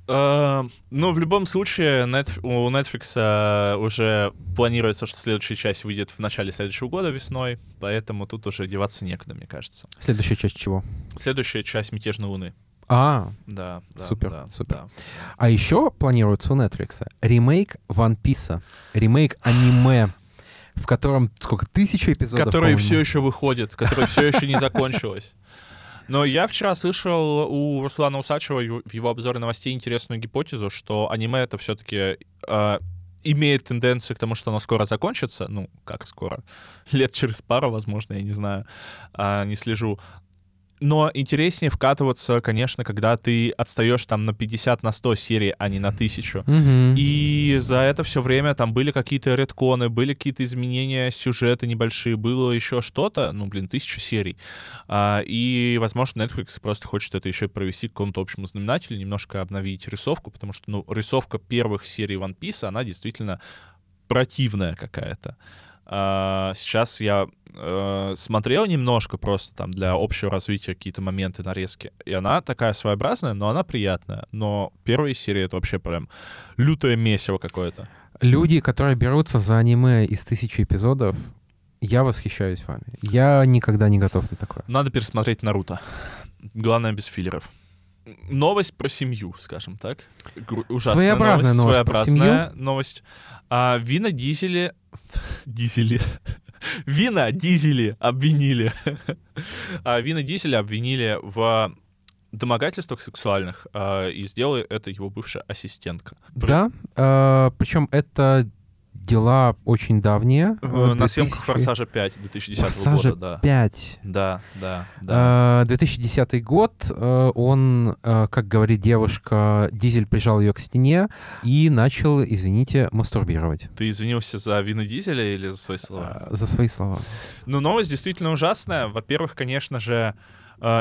[0.08, 6.10] А, Ну, в любом случае, Netf- у Netflix а, уже планируется, что следующая часть выйдет
[6.12, 9.88] в начале следующего года весной, поэтому тут уже деваться некуда, мне кажется.
[10.00, 10.84] Следующая часть чего?
[11.16, 12.54] Следующая часть «Мятежной луны».
[12.90, 14.76] А, Да, да, Супер, да, супер.
[14.76, 14.88] да.
[15.38, 18.62] а еще планируется у Netflix ремейк One Piece,
[18.94, 20.10] ремейк аниме,
[20.76, 22.80] в котором сколько, тысяча эпизодов, Который по-моему?
[22.80, 25.34] все еще выходит, который все еще не закончилось.
[26.12, 31.40] Но я вчера слышал у Руслана Усачева в его обзоре новостей интересную гипотезу, что аниме
[31.40, 32.18] это все-таки
[33.24, 35.48] имеет тенденцию к тому, что оно скоро закончится.
[35.48, 36.44] Ну, как скоро?
[36.92, 38.66] Лет через пару, возможно, я не знаю.
[39.14, 40.00] а, не слежу.
[40.82, 45.78] Но интереснее вкатываться, конечно, когда ты отстаешь там на 50, на 100 серий, а не
[45.78, 46.44] на 1000.
[46.48, 46.96] Мгм.
[46.98, 52.52] И за это все время там были какие-то редконы, были какие-то изменения сюжета небольшие, было
[52.52, 54.38] еще что-то, ну, блин, тысяча серий.
[54.88, 59.88] А, и, возможно, Netflix просто хочет это еще провести к какому-то общему знаменателю, немножко обновить
[59.88, 63.40] рисовку, потому что, ну, рисовка первых серий One Piece, она действительно
[64.08, 65.38] противная какая-то.
[65.94, 71.92] А, сейчас я э, смотрел немножко просто там для общего развития какие-то моменты, нарезки.
[72.06, 74.26] И она такая своеобразная, но она приятная.
[74.32, 76.08] Но первые серии— это вообще прям
[76.56, 77.90] лютое месиво какое-то.
[78.22, 81.18] Люди, которые берутся за аниме из тысячи эпизодов,
[81.82, 82.84] я восхищаюсь вами.
[83.02, 84.64] Я никогда не готов на такое.
[84.68, 85.82] Надо пересмотреть Наруто.
[86.54, 87.50] Главное, без филлеров.
[88.30, 89.98] Новость про семью, скажем так.
[90.38, 93.04] Гру- Ужасная Своеобразная новость про Своеобразная новость.
[93.50, 94.74] А, Вина Дизели...
[95.46, 96.00] Дизели...
[96.86, 98.72] Вина Дизели обвинили.
[99.84, 101.76] А, Вина Дизеля обвинили в
[102.32, 106.18] домогательствах сексуальных, а, и сделала это его бывшая ассистентка.
[106.36, 106.70] Да,
[107.58, 108.48] причем это
[109.02, 110.56] дела очень давние.
[110.62, 113.40] На съемках 2000 «Форсажа 5» 2010 «Форсажа года, да.
[113.42, 114.00] 5.
[114.04, 115.62] Да, да, да.
[115.64, 121.08] Э, 2010 год, э, он, э, как говорит девушка, Дизель прижал ее к стене
[121.44, 126.28] и начал, извините, мастурбировать Ты извинился за Вина Дизеля или за свои слова?
[126.30, 127.00] э, за свои слова.
[127.46, 128.88] Ну, новость действительно ужасная.
[128.88, 130.14] Во-первых, конечно же,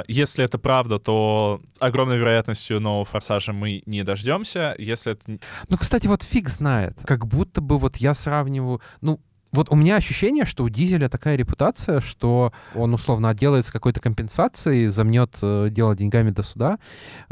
[0.09, 4.75] если это правда, то огромной вероятностью нового форсажа мы не дождемся.
[4.79, 5.39] Если это...
[5.69, 6.99] Ну, кстати, вот фиг знает.
[7.05, 8.81] Как будто бы вот я сравниваю...
[9.01, 9.21] Ну,
[9.53, 14.87] Вот у меня ощущение, что у Дизеля такая репутация, что он условно отделается какой-то компенсацией,
[14.89, 16.79] замнет э, дело деньгами до суда.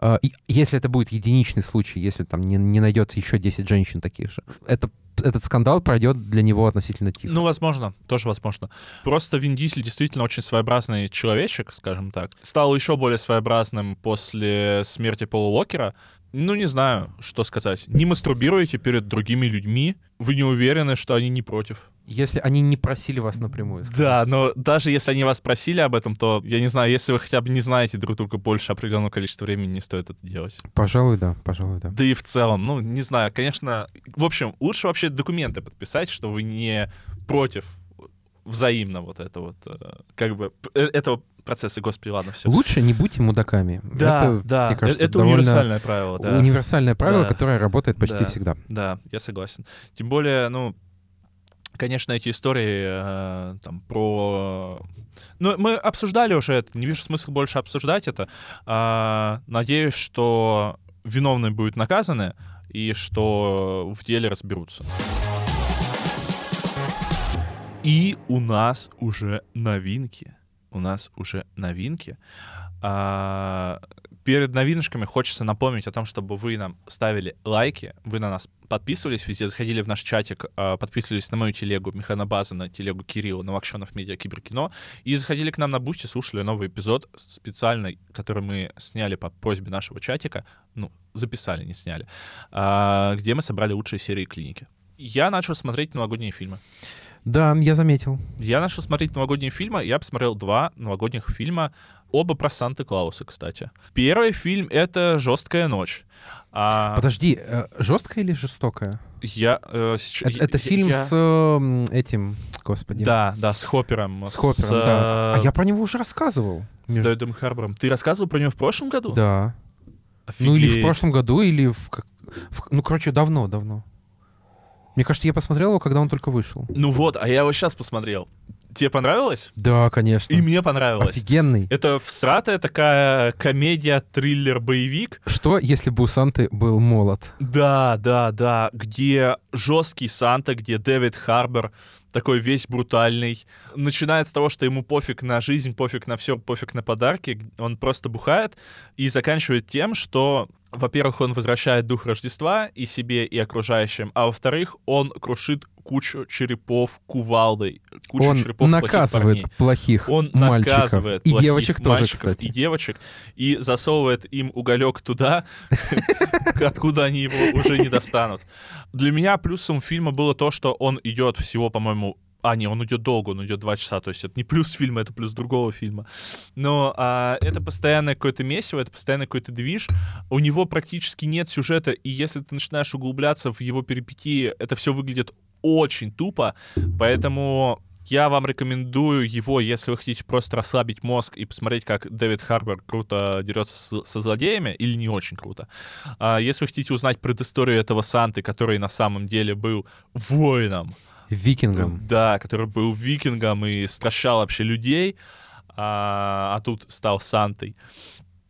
[0.01, 4.01] Э, и если это будет единичный случай, если там не, не найдется еще 10 женщин
[4.01, 4.91] таких же, это
[5.25, 7.33] этот скандал пройдет для него относительно тихо.
[7.33, 8.71] Ну, возможно, тоже возможно.
[9.05, 12.31] Просто Вин Дизель действительно очень своеобразный человечек, скажем так.
[12.43, 15.95] Стал еще более своеобразным после смерти Пола Уокера.
[16.33, 17.85] Ну, не знаю, что сказать.
[17.89, 19.97] Не мастурбируйте перед другими людьми.
[20.19, 21.91] Вы не уверены, что они не против.
[22.05, 23.85] Если они не просили вас напрямую.
[23.85, 24.01] Сказать.
[24.01, 27.19] Да, но даже если они вас просили об этом, то, я не знаю, если вы
[27.19, 30.59] хотя бы не знаете друг друга больше определенного количества времени, не стоит это делать.
[30.75, 31.91] Пожалуй, да, пожалуй, да.
[31.91, 33.87] Да и в целом, ну, не знаю, конечно...
[34.17, 36.91] В общем, лучше вообще документы подписать, что вы не
[37.27, 37.65] против
[38.49, 39.77] взаимно вот это вот, э,
[40.15, 42.49] как бы, э, этого процесса, господи, ладно, все.
[42.49, 43.81] Лучше не будьте мудаками.
[43.85, 46.37] Да, это, да, мне кажется, это универсальное правило, да.
[46.37, 47.29] Универсальное правило, да.
[47.29, 48.57] которое работает почти да, всегда.
[48.69, 49.65] Да, я согласен.
[49.95, 50.75] Тем более, ну,
[51.77, 54.81] конечно, эти истории э, там про...
[55.39, 58.29] Ну, мы обсуждали уже это, не вижу смысла больше обсуждать это.
[58.67, 62.35] Э, надеюсь, что виновные будут наказаны
[62.69, 64.85] и что в деле разберутся.
[67.85, 70.35] И у нас уже новинки.
[70.71, 72.19] У нас уже новинки.
[72.83, 73.81] А,
[74.25, 79.27] перед новиночками хочется напомнить о том, чтобы вы нам ставили лайки, вы на нас подписывались
[79.27, 83.53] везде, заходили в наш чатик, а, подписывались на мою телегу Механобаза, на телегу Кирилла, на
[83.53, 84.71] Вакшонов Медиа Киберкино,
[85.05, 89.71] и заходили к нам на Boosty, слушали новый эпизод специальный, который мы сняли по просьбе
[89.71, 92.07] нашего чатика, ну, записали, не сняли,
[92.51, 94.67] а, где мы собрали лучшие серии клиники.
[94.99, 96.59] Я начал смотреть новогодние фильмы.
[97.29, 98.19] Да, я заметил.
[98.39, 99.85] Я начал смотреть новогодние фильмы.
[99.85, 101.73] Я посмотрел два новогодних фильма.
[102.11, 103.71] Оба про Санта-Клауса, кстати.
[103.93, 106.07] Первый фильм— это «Жесткая ночь».
[106.53, 106.95] А...
[106.97, 108.99] Подожди, э, жесткая или жестокая?
[109.21, 111.05] Я, э, сейчас, это, это я, фильм я...
[111.05, 113.05] с э, этим, господи.
[113.05, 114.27] Да, да, с Хоппером.
[114.27, 115.35] С Хоппером, с, да.
[115.35, 116.65] А я про него уже рассказывал.
[116.87, 117.75] С Дэвидом Харбором.
[117.75, 119.13] Ты рассказывал про него в прошлом году?
[119.13, 119.55] Да.
[120.25, 120.47] Офигеть.
[120.47, 122.69] Ну или в прошлом году, или в, в...
[122.71, 123.85] Ну, короче, давно, давно.
[124.99, 126.67] Мне кажется, я посмотрел его, когда он только вышел.
[126.71, 128.27] Ну вот, а я его сейчас посмотрел.
[128.75, 129.53] Тебе понравилось?
[129.55, 130.35] Да, конечно.
[130.35, 131.11] И мне понравилось.
[131.11, 131.69] Офигенный.
[131.71, 135.21] Это всратая такая комедия, триллер, боевик.
[135.25, 137.33] Что, если бы у Санты был молот?
[137.39, 138.71] Да, да, да.
[138.73, 141.71] Где жесткий Санта, где Дэвид Харбер
[142.11, 143.47] такой весь брутальный.
[143.77, 147.41] Начинает с того, что ему пофиг на жизнь, пофиг на все, пофиг на подарки.
[147.59, 148.57] Он просто бухает.
[148.97, 154.77] И заканчивает тем, что во-первых, он возвращает дух Рождества и себе, и окружающим, а во-вторых,
[154.87, 160.77] он крушит кучу черепов кувалдой, кучу он черепов наказывает плохих, плохих он мальчиков.
[160.77, 162.45] наказывает и плохих девочек тоже, кстати.
[162.45, 162.99] и девочек,
[163.37, 165.47] и засовывает им уголек туда,
[166.55, 168.43] откуда они его уже не достанут.
[168.93, 172.19] Для меня плюсом фильма было то, что он идет всего, по-моему,
[172.49, 175.03] а, не, он идет долго, он идет два часа, то есть это не плюс фильма,
[175.03, 176.07] это плюс другого фильма.
[176.55, 179.89] Но а, это постоянное какое-то месиво, это постоянно какой-то движ.
[180.31, 184.93] У него практически нет сюжета, и если ты начинаешь углубляться в его перипетии, это все
[184.93, 186.55] выглядит очень тупо,
[186.99, 192.41] поэтому я вам рекомендую его, если вы хотите просто расслабить мозг и посмотреть, как Дэвид
[192.41, 195.69] Харбор круто дерется с, со злодеями, или не очень круто.
[196.19, 200.95] А, если вы хотите узнать предысторию этого Санты, который на самом деле был воином,
[201.31, 202.07] Викингом.
[202.07, 205.17] Да, который был викингом и стращал вообще людей,
[205.77, 207.77] а, а тут стал Сантой.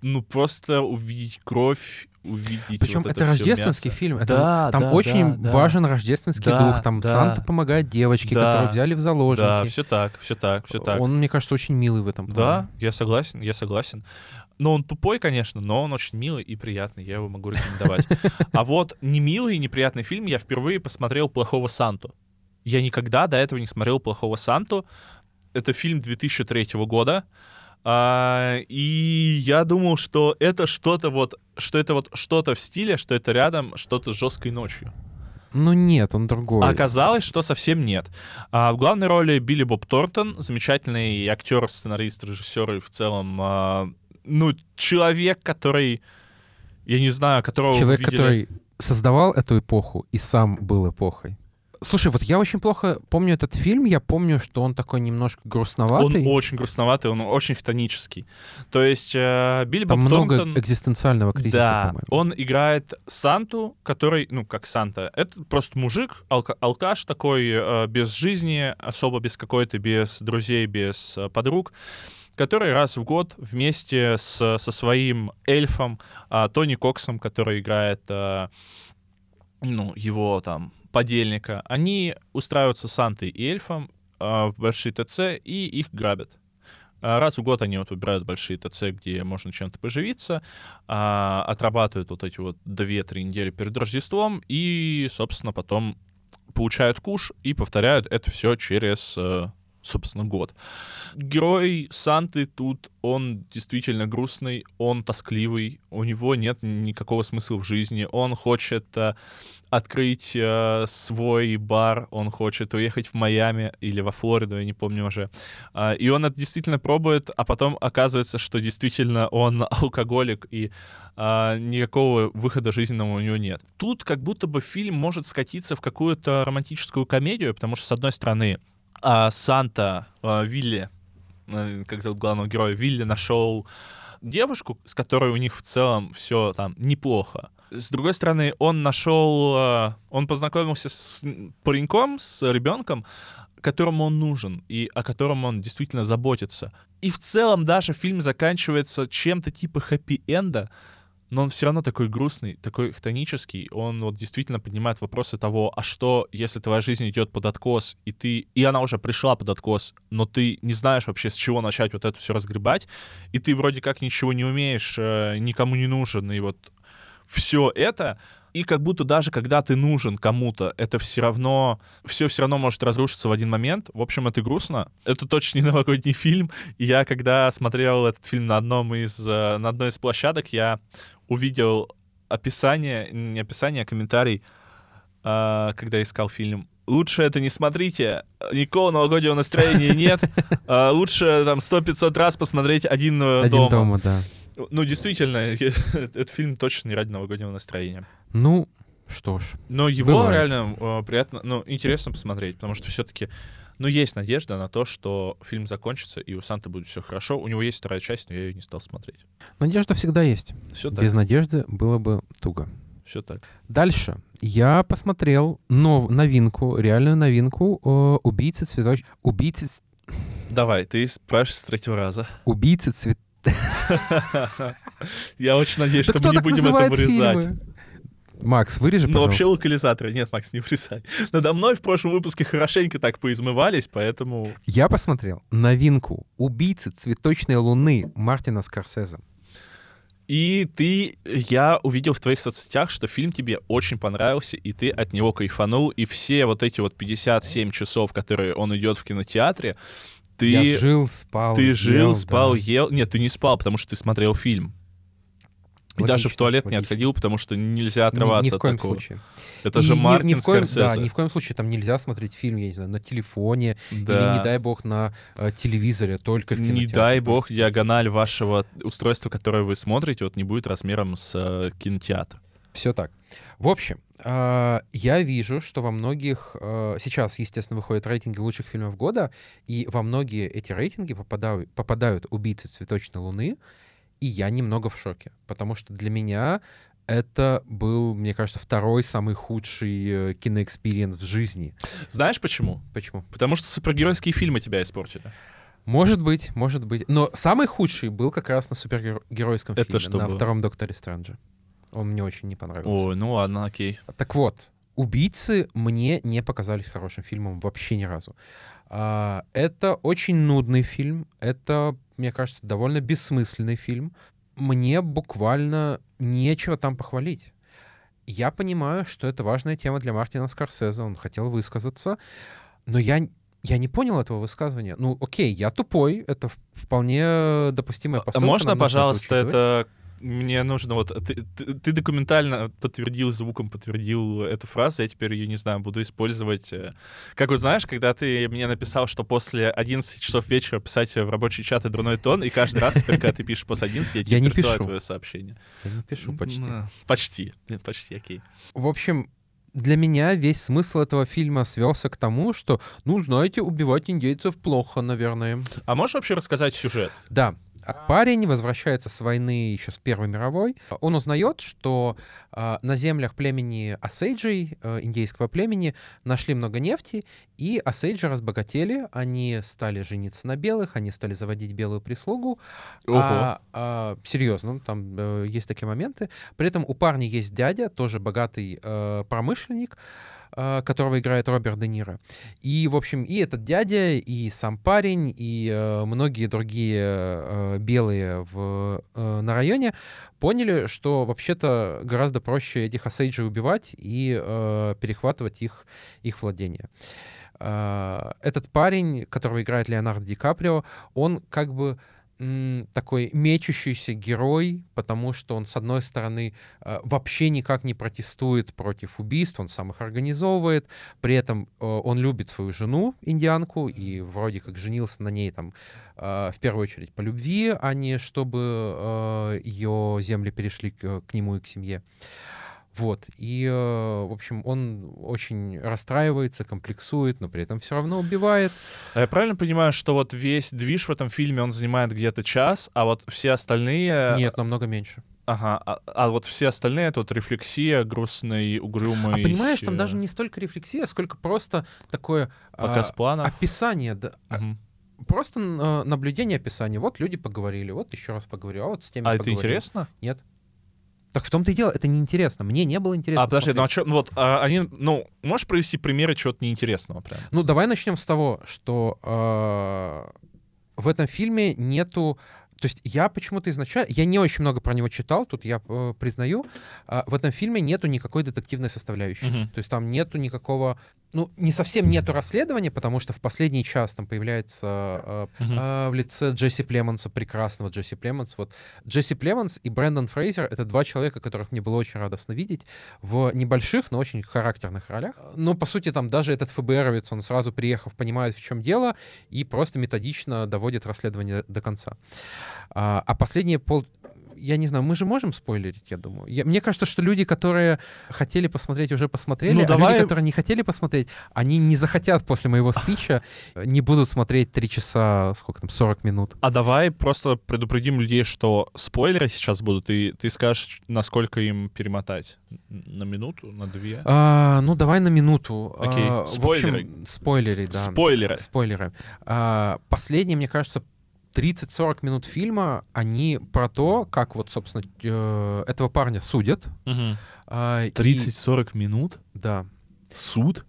[0.01, 3.99] Ну, просто увидеть кровь, увидеть Причем вот это, это рождественский мясо.
[3.99, 4.19] фильм.
[4.19, 6.83] Это, да, там да, очень да, важен рождественский да, дух.
[6.83, 9.47] Там да, Санта помогает девочке, да, которую взяли в заложники.
[9.47, 11.01] Да, все так, все так, все так.
[11.01, 12.39] Он, мне кажется, очень милый в этом плане.
[12.39, 14.05] Да, я согласен, я согласен.
[14.59, 18.07] Но он тупой, конечно, но он очень милый и приятный, я его могу рекомендовать.
[18.53, 22.15] А вот не милый и неприятный фильм я впервые посмотрел «Плохого Санту».
[22.69, 24.85] Я никогда до этого не смотрел «Плохого Санту».
[25.55, 27.25] Это фильм 2003 года.
[27.83, 33.15] А, и я думал, что это что-то вот, что это вот что-то в стиле, что
[33.15, 34.93] это рядом что-то с жесткой ночью.
[35.55, 36.69] Ну нет, он другой.
[36.69, 38.11] Оказалось, что совсем нет.
[38.53, 43.89] А, в главной роли Билли Боб Тортон, замечательный актер, сценарист, режиссер и в целом, а,
[44.25, 46.03] ну, человек, который,
[46.85, 48.17] я не знаю, которого Человек, видели...
[48.17, 51.39] который создавал эту эпоху и сам был эпохой.
[51.81, 53.85] Слушай, вот я очень плохо помню этот фильм.
[53.85, 56.23] Я помню, что он такой немножко грустноватый.
[56.23, 58.27] Он очень грустноватый, он очень хтонический.
[58.71, 60.59] То есть э, Билли Там Боб много Тортон...
[60.59, 62.07] экзистенциального кризиса, Да, по-моему.
[62.09, 68.11] он играет Санту, который, ну, как Санта, это просто мужик, алка- алкаш такой, э, без
[68.13, 71.73] жизни, особо без какой-то, без друзей, без э, подруг,
[72.35, 75.99] который раз в год вместе с, со своим эльфом
[76.31, 78.01] э, Тони Коксом, который играет...
[78.09, 78.49] э,
[79.61, 85.89] ну, его там подельника, они устраиваются Сантой и эльфом а, в большие ТЦ и их
[85.93, 86.39] грабят.
[87.01, 90.43] А, Раз в год они вот выбирают большие ТЦ, где можно чем-то поживиться,
[90.87, 95.97] а, отрабатывают вот эти вот 2-3 недели перед Рождеством и, собственно, потом
[96.55, 99.47] получают куш и повторяют это все через, э,
[99.89, 100.55] собственно, год.
[101.15, 108.07] Герой Санты тут, он действительно грустный, он тоскливый, у него нет никакого смысла в жизни,
[108.11, 109.15] он хочет э,
[109.71, 115.07] открыть э, свой бар, он хочет уехать в Майами или во Флориду, я не помню
[115.07, 115.31] уже.
[115.73, 120.71] А, и он это действительно пробует, а потом оказывается, что действительно он алкоголик, и
[121.17, 123.63] а, никакого выхода жизненного у него нет.
[123.77, 128.13] Тут как будто бы фильм может скатиться в какую-то романтическую комедию, потому что, с одной
[128.13, 128.59] стороны,
[129.03, 130.89] а, Санта, а, Вилли,
[131.47, 133.67] э, как зовут главного героя, Вилли нашел
[134.23, 137.51] девушку, с которой у них в целом все там неплохо.
[137.71, 141.23] С другой стороны, он нашел, э, он познакомился с
[141.63, 143.05] пареньком, с ребенком,
[143.61, 146.73] которому он нужен и о котором он действительно заботится.
[147.01, 150.71] И в целом даже фильм заканчивается чем-то типа хэппи-энда,
[151.31, 153.69] но он все равно такой грустный, такой хтонический.
[153.71, 158.13] Он вот действительно поднимает вопросы того, а что, если твоя жизнь идет под откос, и
[158.13, 161.93] ты, и она уже пришла под откос, но ты не знаешь вообще, с чего начать
[161.93, 162.89] вот это все разгребать,
[163.33, 166.57] и ты вроде как ничего не умеешь, э, никому не нужен, и вот
[167.29, 168.19] все это,
[168.55, 172.83] и как будто даже когда ты нужен кому-то, это все равно, все все равно может
[172.83, 173.91] разрушиться в один момент.
[173.93, 174.91] В общем, это грустно.
[175.05, 176.51] Это точно не новогодний фильм.
[176.79, 180.81] Я, когда смотрел этот фильм на одном из, э, на одной из площадок, я
[181.29, 181.95] увидел
[182.29, 184.43] описание, не описание, а комментарий,
[185.23, 186.69] э, когда искал фильм.
[186.87, 190.21] Лучше это не смотрите, никакого новогоднего настроения нет.
[190.67, 193.71] Э, Лучше там 100-500 раз посмотреть «Один Один дома».
[193.71, 194.21] дома, да.
[194.71, 195.37] Ну, действительно,
[195.95, 198.07] этот фильм точно не ради новогоднего настроения.
[198.33, 198.69] Ну,
[199.07, 199.55] что ж.
[199.69, 200.51] Но его Бывает.
[200.51, 203.29] реально э, приятно, ну, интересно посмотреть, потому что все-таки,
[203.79, 207.39] ну, есть надежда на то, что фильм закончится, и у Санты будет все хорошо.
[207.39, 209.21] У него есть вторая часть, но я ее не стал смотреть.
[209.61, 210.53] Надежда всегда есть.
[210.73, 212.69] Все так, Без надежды было бы туго.
[213.05, 213.43] все так.
[213.69, 214.19] Дальше.
[214.41, 219.05] Я посмотрел нов- новинку, реальную новинку э, «Убийцы цветоч...
[219.23, 219.83] Убийцы...
[220.51, 222.27] Давай, ты спрашиваешь с третьего раза.
[222.45, 223.19] Убийцы цвет...
[225.39, 227.59] Я очень надеюсь, что мы не будем это вырезать.
[228.41, 229.61] Макс, вырежи, Ну, вообще пожалуйста.
[229.61, 230.13] локализаторы.
[230.13, 231.03] Нет, Макс, не вырезай.
[231.33, 234.53] Надо мной в прошлом выпуске хорошенько так поизмывались, поэтому...
[234.67, 239.19] Я посмотрел новинку «Убийцы цветочной луны» Мартина Скорсезе.
[240.29, 245.15] И ты, я увидел в твоих соцсетях, что фильм тебе очень понравился, и ты от
[245.15, 249.77] него кайфанул, и все вот эти вот 57 часов, которые он идет в кинотеатре,
[250.39, 252.59] ты, Я жил, спал, ты жил, ел, спал, да.
[252.59, 252.91] ел.
[252.91, 254.73] Нет, ты не спал, потому что ты смотрел фильм.
[255.97, 256.81] И даже в Логично, туалет не логично.
[256.83, 258.93] отходил, потому что нельзя Ни- отрываться Ни, в от коем такого.
[258.95, 259.21] случае.
[259.65, 260.95] Это И же ни- Мартин ни в коем, Скорсезе.
[260.95, 263.97] Да, ни в коем случае там нельзя смотреть фильм, я не знаю, на телефоне Да.
[264.33, 266.95] или, не дай бог, на э, телевизоре, только в Не кинотеатре.
[266.95, 272.41] дай бог, диагональ вашего устройства, которое вы смотрите, вот не будет размером с э, кинотеатр.
[272.79, 273.11] Все так.
[273.59, 276.55] В общем, а, я вижу, что во многих...
[276.61, 279.33] а, Сейчас, естественно, выходят рейтинги лучших фильмов года,
[279.67, 283.57] и во многие эти рейтинги попадают, попадают «Убийцы цветочной луны»,
[284.21, 286.61] и я немного в шоке, потому что для меня
[287.09, 291.75] это был, мне кажется, второй самый худший э, кино experience в жизни.
[292.09, 292.81] Знаешь почему?
[292.95, 293.23] Почему?
[293.33, 295.25] Потому что супергеройские фильмы тебя испортили.
[295.85, 297.09] Может быть, может быть.
[297.09, 300.37] Но самый худший был как раз на супергеройском Это фильме, что на было?
[300.37, 301.39] втором «Докторе Стрэнджа».
[301.93, 303.07] Он мне очень не понравился.
[303.07, 303.99] Ой, ну ладно, окей.
[304.17, 308.35] Так вот, «Убийцы» мне не показались хорошим фильмом вообще ни разу.
[308.91, 314.13] А, Это очень нудный фильм, это, мне кажется, довольно бессмысленный фильм.
[314.57, 317.53] Мне буквально нечего там похвалить.
[318.27, 322.19] Я понимаю, что это важная тема для Мартина Скорсезе, он хотел высказаться,
[322.87, 323.21] но я,
[323.63, 324.97] я не понял этого высказывания.
[324.99, 328.47] Ну, окей, я тупой, это вполне допустимая А посылка.
[328.47, 329.49] Можно, пожалуйста, учитывать.
[329.49, 329.89] это...
[330.21, 331.09] Мне нужно вот...
[331.27, 336.01] Ты, ты- ты документально подтвердил, звуком подтвердил эту фразу, я теперь ее, не знаю, буду
[336.03, 336.73] использовать.
[336.73, 336.93] э.
[337.35, 341.63] Как вот знаешь, когда ты мне написал, что после 11 часов вечера писать в рабочий
[341.63, 344.37] чат и дурной тон, и каждый раз теперь, когда ты пишешь после 11, я тебе
[344.37, 344.85] Я не присылаю пишу.
[344.85, 345.57] твое сообщение.
[345.85, 346.61] Я не пишу почти.
[346.61, 347.53] Ну, Почти.
[347.85, 348.41] Почти, окей.
[348.75, 349.31] В общем,
[349.75, 355.03] для меня весь смысл этого фильма свелся к тому, что, ну, знаете, убивать индейцев плохо,
[355.03, 355.63] наверное.
[355.85, 357.13] А можешь вообще рассказать сюжет?
[357.29, 357.55] Да.
[357.89, 360.77] А Парень возвращается с войны еще с Первой мировой.
[361.01, 362.19] Он узнает, что
[362.53, 367.25] а, на землях племени Осейджей, э, индейского племени, нашли много нефти,
[367.57, 372.59] и Осейджи разбогатели, они стали жениться на белых, они стали заводить белую прислугу.
[373.07, 373.19] Ого.
[373.19, 376.29] А, а, серьезно, там э, есть такие моменты.
[376.57, 379.99] При этом у парня есть дядя, тоже богатый э, промышленник, э,
[380.85, 382.19] которого играет Роберт Де Ниро.
[382.63, 388.43] И, в общем, и этот дядя, и сам парень, и э, многие другие э, белые
[388.43, 389.93] в, э, на районе
[390.41, 395.87] поняли, что вообще-то гораздо проще этих осейджей убивать и э, перехватывать их,
[396.23, 396.89] их владение.
[397.61, 400.85] Э, этот парень, которого играет Леонардо Ди Каприо,
[401.15, 401.99] он как бы
[402.93, 409.19] такой мечущийся герой, потому что он, с одной стороны, э, вообще никак не протестует против
[409.19, 410.87] убийств, он сам их организовывает,
[411.21, 415.73] при этом э, он любит свою жену, индианку, и вроде как женился на ней там
[416.17, 421.57] э, в первую очередь по любви, а не чтобы ее земли перешли к, к нему
[421.57, 422.03] и к семье.
[422.99, 423.27] Вот.
[423.37, 428.73] И, э, в общем, он очень расстраивается, комплексует, но при этом все равно убивает.
[429.15, 432.91] А я правильно понимаю, что вот весь движ в этом фильме, он занимает где-то час,
[432.95, 434.35] а вот все остальные...
[434.37, 435.23] Нет, намного меньше.
[435.49, 439.41] Ага, а, а вот все остальные это вот рефлексия грустный, угрюмый.
[439.41, 443.45] А понимаешь, там даже не столько рефлексия, сколько просто такое Показ а, плана.
[443.47, 444.77] описание, да, угу.
[445.27, 446.99] просто а, наблюдение описания.
[446.99, 449.55] Вот люди поговорили, вот еще раз поговорили, а вот с теми А поговорили.
[449.55, 450.09] это интересно?
[450.21, 450.39] Нет.
[451.33, 452.65] Так в том-то и дело, это неинтересно.
[452.65, 453.43] Мне не было интересно.
[453.43, 457.21] А подожди, ну а что, ну вот, а, они, ну, можешь провести примеры чего-то неинтересного
[457.21, 457.41] прям?
[457.51, 460.39] Ну, давай начнем с того, что э,
[460.97, 462.39] в этом фильме нету
[462.81, 464.07] то есть я почему-то изначально...
[464.11, 466.65] Я не очень много про него читал, тут я э, признаю.
[467.09, 469.47] Э, в этом фильме нету никакой детективной составляющей.
[469.47, 469.69] Uh-huh.
[469.69, 470.99] То есть там нету никакого
[471.33, 474.87] ну, не совсем нету расследования, потому что в последний час там появляется
[475.59, 476.07] э, uh-huh.
[476.07, 478.57] э, в лице Джесси Племонса, прекрасного Джесси Племонс.
[478.57, 478.73] Вот
[479.07, 482.87] Джесси Племонс и Брэндон Фрейзер— это два человека, которых мне было очень радостно видеть
[483.21, 485.35] в небольших, но очень характерных ролях.
[485.55, 489.15] Но, по сути, там даже этот ФБРовец, он сразу приехав, понимает, в чем дело,
[489.51, 492.17] и просто методично доводит расследование до конца.
[492.91, 494.05] А, а последние пол
[494.61, 496.47] я не знаю, мы же можем спойлерить, я думаю.
[496.49, 497.99] Я, мне кажется, что люди, которые
[498.29, 500.15] хотели посмотреть, уже посмотрели, ну, а давай...
[500.15, 503.43] люди, которые не хотели посмотреть, они не захотят после моего спича,
[503.75, 506.55] не будут смотреть 3 часа, сколько там, 40 минут.
[506.61, 512.59] А давай просто предупредим людей, что спойлеры сейчас будут, и ты скажешь, насколько им перемотать.
[512.91, 514.21] На минуту, на две?
[514.25, 515.97] А, ну, давай на минуту.
[515.99, 517.03] Окей, а, спойлеры.
[517.03, 517.99] общем, спойлеры, да.
[517.99, 518.57] Спойлеры.
[518.59, 519.13] Спойлеры.
[519.47, 521.03] А, последнее, мне кажется,
[521.59, 526.87] 30-40 минут фильма, они про то, как вот, собственно, э, этого парня судят.
[527.05, 527.37] Угу.
[527.67, 528.99] 30-40 и...
[528.99, 529.39] минут?
[529.55, 529.85] Да.
[530.33, 530.85] Суд?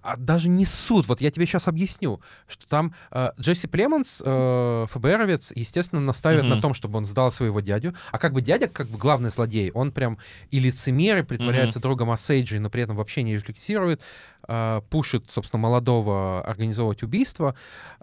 [0.00, 1.06] а даже не суд.
[1.06, 6.54] Вот я тебе сейчас объясню, что там э, Джесси Племонс, э, ФБРовец, естественно, наставит mm-hmm.
[6.54, 7.94] на том, чтобы он сдал своего дядю.
[8.10, 10.16] А как бы дядя, как бы главный злодей, он прям
[10.50, 11.82] и лицемер, и притворяется mm-hmm.
[11.82, 14.00] другом Осейджи, но при этом вообще не рефлексирует,
[14.46, 17.54] э, пушит, собственно, молодого организовывать убийство.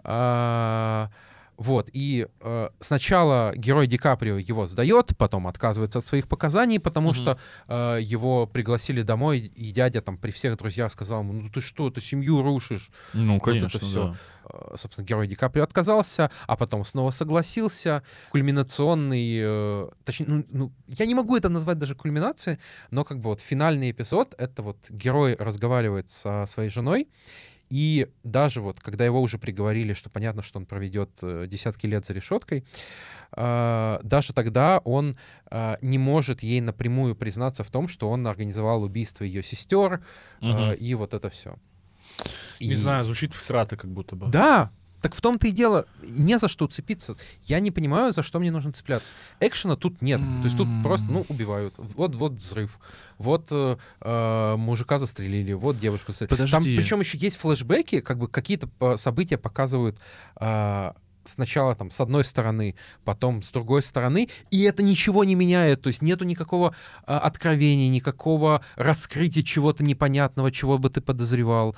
[0.04, 1.08] Э,
[1.56, 7.10] вот, и э, сначала герой Ди Каприо его сдает, потом отказывается от своих показаний, потому
[7.10, 7.14] mm-hmm.
[7.14, 7.38] что
[7.68, 11.90] э, его пригласили домой, и дядя там при всех друзьях сказал ему, ну ты что,
[11.90, 12.90] ты семью рушишь.
[13.14, 14.04] Ну, конечно, вот это все.
[14.08, 14.16] Да.
[14.52, 18.02] Э, собственно, герой Ди Каприо отказался, а потом снова согласился.
[18.30, 22.58] Кульминационный, э, точнее, ну, ну, я не могу это назвать даже кульминацией,
[22.90, 27.08] но как бы вот финальный эпизод, это вот герой разговаривает со своей женой,
[27.68, 32.04] и даже вот, когда его уже приговорили, что понятно, что он проведет э, десятки лет
[32.04, 32.64] за решеткой,
[33.36, 35.16] э, даже тогда он
[35.50, 40.02] э, не может ей напрямую признаться в том, что он организовал убийство ее сестер
[40.40, 40.72] угу.
[40.72, 41.56] и вот это все.
[42.60, 42.74] Не и...
[42.74, 44.28] знаю, звучит всрато как будто бы.
[44.28, 44.70] Да,
[45.00, 47.16] так в том-то и дело, не за что уцепиться.
[47.42, 49.12] Я не понимаю, за что мне нужно цепляться.
[49.40, 50.20] Экшена тут нет.
[50.20, 51.74] То есть тут просто, ну, убивают.
[51.76, 52.78] Вот, вот взрыв.
[53.18, 56.30] Вот э, э, мужика застрелили, вот девушку застрелили.
[56.30, 56.52] Подожди.
[56.52, 59.98] Там причем еще есть флешбеки, как бы какие-то э, события показывают
[60.40, 60.92] э,
[61.28, 62.74] сначала там с одной стороны,
[63.04, 66.74] потом с другой стороны, и это ничего не меняет, то есть нету никакого
[67.06, 71.76] э, откровения, никакого раскрытия чего-то непонятного, чего бы ты подозревал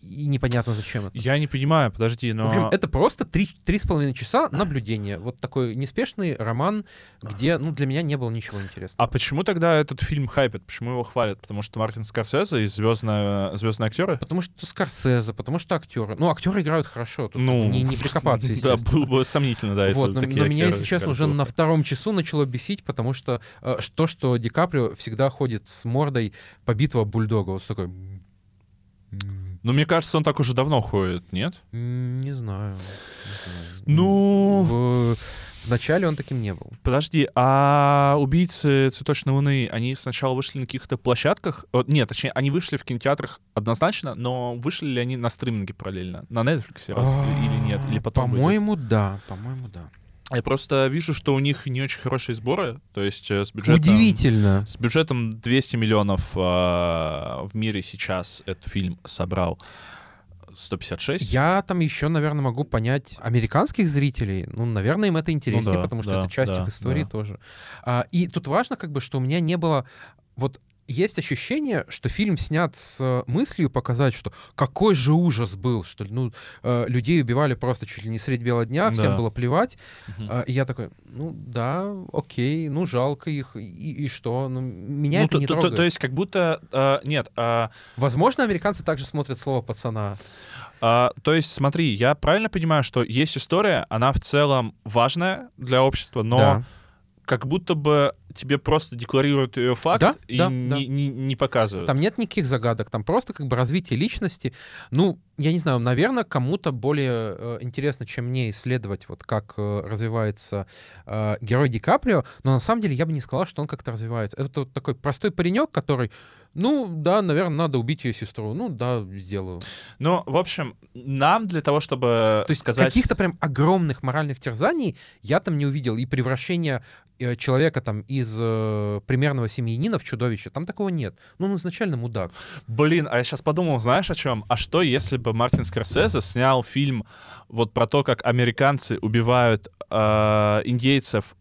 [0.00, 1.18] и непонятно зачем это.
[1.18, 2.46] Я не понимаю, подожди, но...
[2.46, 5.18] В общем, это просто три, три с половиной часа наблюдения.
[5.18, 6.84] Вот такой неспешный роман,
[7.20, 9.08] где, ну, для меня не было ничего интересного.
[9.08, 10.64] А почему тогда этот фильм хайпит?
[10.64, 11.40] Почему его хвалят?
[11.40, 14.18] Потому что Мартин Скорсезе и звездные, звездные актеры?
[14.18, 16.16] Потому что Скорсезе, потому что актеры.
[16.18, 18.48] Ну, актеры играют хорошо, тут ну, не, не прикопаться.
[18.62, 21.82] Да, было бы сомнительно, да, если вот, но, но меня, если честно, уже на втором
[21.82, 26.32] часу начало бесить, потому что э, то, что Ди Каприо всегда ходит с мордой
[26.64, 27.90] побитого бульдога, вот такой
[29.62, 31.60] ну, мне кажется, он так уже давно ходит, нет?
[31.72, 32.76] Не знаю.
[33.86, 34.62] Ну...
[34.62, 35.16] В...
[35.64, 36.72] Вначале он таким не был.
[36.82, 41.66] Подожди, а убийцы цветочной луны, они сначала вышли на каких-то площадках?
[41.86, 46.24] Нет, точнее, они вышли в кинотеатрах однозначно, но вышли ли они на стриминге параллельно?
[46.30, 47.80] На Netflix разве, или нет?
[47.90, 49.20] Или потом По-моему, да.
[49.28, 49.90] По-моему, да.
[50.30, 53.80] Я просто вижу, что у них не очень хорошие сборы, то есть э, с бюджетом...
[53.80, 54.64] Удивительно.
[54.66, 59.58] С бюджетом 200 миллионов э, в мире сейчас этот фильм собрал
[60.54, 61.32] 156.
[61.32, 64.46] Я там еще, наверное, могу понять американских зрителей.
[64.52, 67.04] Ну, наверное, им это интереснее, Ну да, потому что да, это часть да, их истории
[67.04, 67.08] да.
[67.08, 67.40] тоже.
[67.84, 69.86] А, и тут важно, как бы, что у меня не было
[70.36, 76.04] вот есть ощущение, что фильм снят с мыслью показать, что какой же ужас был, что
[76.08, 76.32] ну,
[76.62, 79.16] э, людей убивали просто чуть ли не средь бела дня, всем Да.
[79.16, 79.78] было плевать.
[80.28, 83.60] А, и я такой, ну да, окей, ну жалко их, и,
[84.04, 84.48] и что?
[84.48, 85.76] Ну, меня Ну, это то, не то- то- трогает.
[85.76, 86.60] то есть как будто...
[86.72, 90.16] э, нет, а, Возможно, американцы также смотрят слово пацана.
[90.80, 95.82] а, то есть смотри, я правильно понимаю, что есть история, она в целом важная для
[95.82, 96.62] общества, но Да.
[97.28, 100.76] Как будто бы тебе просто декларируют ее факт Да, и да, не, да.
[100.78, 101.86] не- не показывают.
[101.86, 104.54] Там нет никаких загадок, там просто как бы развитие личности.
[104.90, 109.80] Ну, я не знаю, наверное, кому-то более э, интересно, чем мне, исследовать, вот как э,
[109.84, 110.66] развивается
[111.04, 113.92] э, герой Ди Каприо, но на самом деле я бы не сказал, что он как-то
[113.92, 114.36] развивается.
[114.40, 116.10] Это вот такой простой паренек, который,
[116.54, 118.54] ну, да, наверное, надо убить ее сестру.
[118.54, 119.62] Ну, да, сделаю.
[119.98, 122.86] Ну, в общем, нам для того, чтобы То есть сказать...
[122.86, 125.96] каких-то прям огромных моральных терзаний я там не увидел.
[125.96, 126.82] И превращение
[127.18, 131.16] э, человека там из э, примерного семьянина в чудовище, там такого нет.
[131.38, 132.32] Ну, он изначально мудак.
[132.66, 134.44] Блин, а я сейчас подумал, знаешь о чем?
[134.48, 137.04] А что, если бы Мартин Скорсезе снял фильм
[137.48, 139.96] вот про то, как американцы убивают э,
[140.64, 141.36] индейцев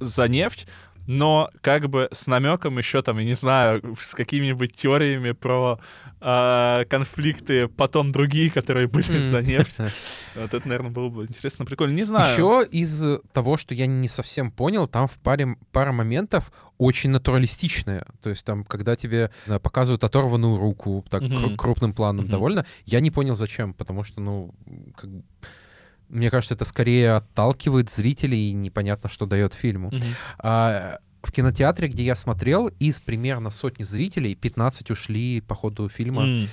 [0.00, 0.66] за нефть,
[1.06, 5.80] но как бы с намеком еще там, я не знаю, с какими-нибудь теориями про
[6.20, 9.78] э, конфликты потом другие, которые были за нефть.
[10.36, 11.94] Вот это, наверное, было бы интересно, прикольно.
[11.94, 12.32] Не знаю.
[12.32, 18.06] Еще из того, что я не совсем понял, там в паре пара моментов очень натуралистичные.
[18.22, 21.22] То есть там, когда тебе э, показывают оторванную руку, так
[21.56, 24.54] крупным планом довольно, я не понял зачем, потому что, ну,
[24.96, 25.10] как
[26.10, 29.88] мне кажется, это скорее отталкивает зрителей и непонятно, что дает фильму.
[29.92, 30.02] Мгм.
[30.38, 36.48] А, в кинотеатре, где я смотрел, из примерно сотни зрителей 15 ушли по ходу фильма.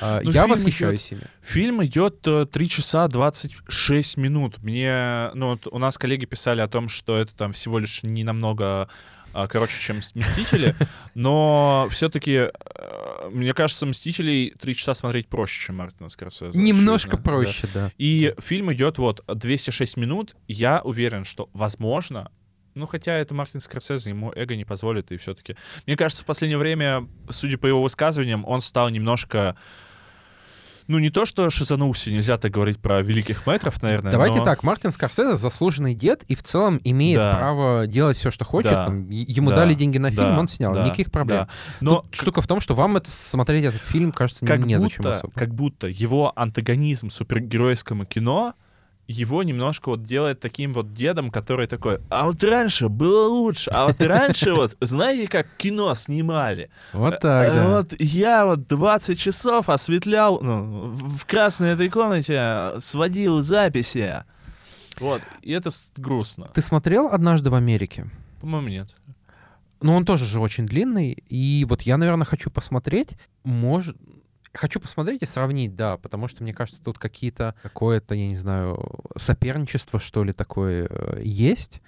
[0.00, 1.22] А, Ну, я восхищаюсь ими.
[1.42, 4.62] Фильм идет э, 3 часа 26 минут.
[4.62, 8.22] Мне, ну, вот у нас коллеги писали о том, что это там всего лишь не
[8.22, 8.88] намного
[9.46, 10.74] короче, чем «Мстители»,
[11.14, 12.48] но все-таки,
[13.30, 16.58] мне кажется, «Мстителей» 3 часа смотреть проще, чем Мартина Скорсезе.
[16.58, 17.30] Немножко очевидно, да.
[17.30, 17.92] проще, да.
[17.98, 20.34] И фильм идет вот 206 минут.
[20.48, 22.32] Я уверен, что, возможно,
[22.74, 25.56] ну, хотя это Мартин Скорсезе, ему эго не позволит, и все-таки...
[25.86, 29.56] Мне кажется, в последнее время, судя по его высказываниям, он стал немножко...
[30.88, 34.10] Ну, не то, что шизанулся, нельзя так говорить про великих мэтров, наверное.
[34.10, 37.30] Давайте но- так, Мартин Скорсезе заслуженный дед и в целом имеет Да.
[37.30, 38.70] право делать все, что хочет.
[38.72, 38.86] Да.
[38.86, 39.56] Там, ему Да.
[39.56, 40.22] дали деньги на Да.
[40.22, 40.84] фильм, он снял, Да.
[40.84, 41.40] никаких проблем.
[41.40, 41.48] Да.
[41.82, 45.12] Но Тут штука в том, что вам это смотреть этот фильм кажется как незачем будто,
[45.12, 45.32] особо.
[45.34, 48.54] как будто его антагонизм супергеройскому кино
[49.08, 53.86] его немножко вот делает таким вот дедом, который такой, а вот раньше было лучше, а
[53.86, 56.70] вот раньше вот, знаете, как кино снимали?
[56.92, 57.68] Вот так, Э, да.
[57.68, 64.24] Вот я вот 20 часов осветлял, ну, в красной этой комнате сводил записи.
[65.00, 66.50] Вот, и это грустно.
[66.52, 68.10] Ты смотрел «Однажды в Америке»?
[68.40, 68.94] По-моему, нет.
[69.80, 73.96] Ну, он тоже же очень длинный, и вот я, наверное, хочу посмотреть, может...
[74.54, 79.00] Хочу посмотреть и сравнить, да, потому что, мне кажется, тут какие-то, какое-то, я не знаю,
[79.16, 81.82] соперничество, что ли, такое э, есть.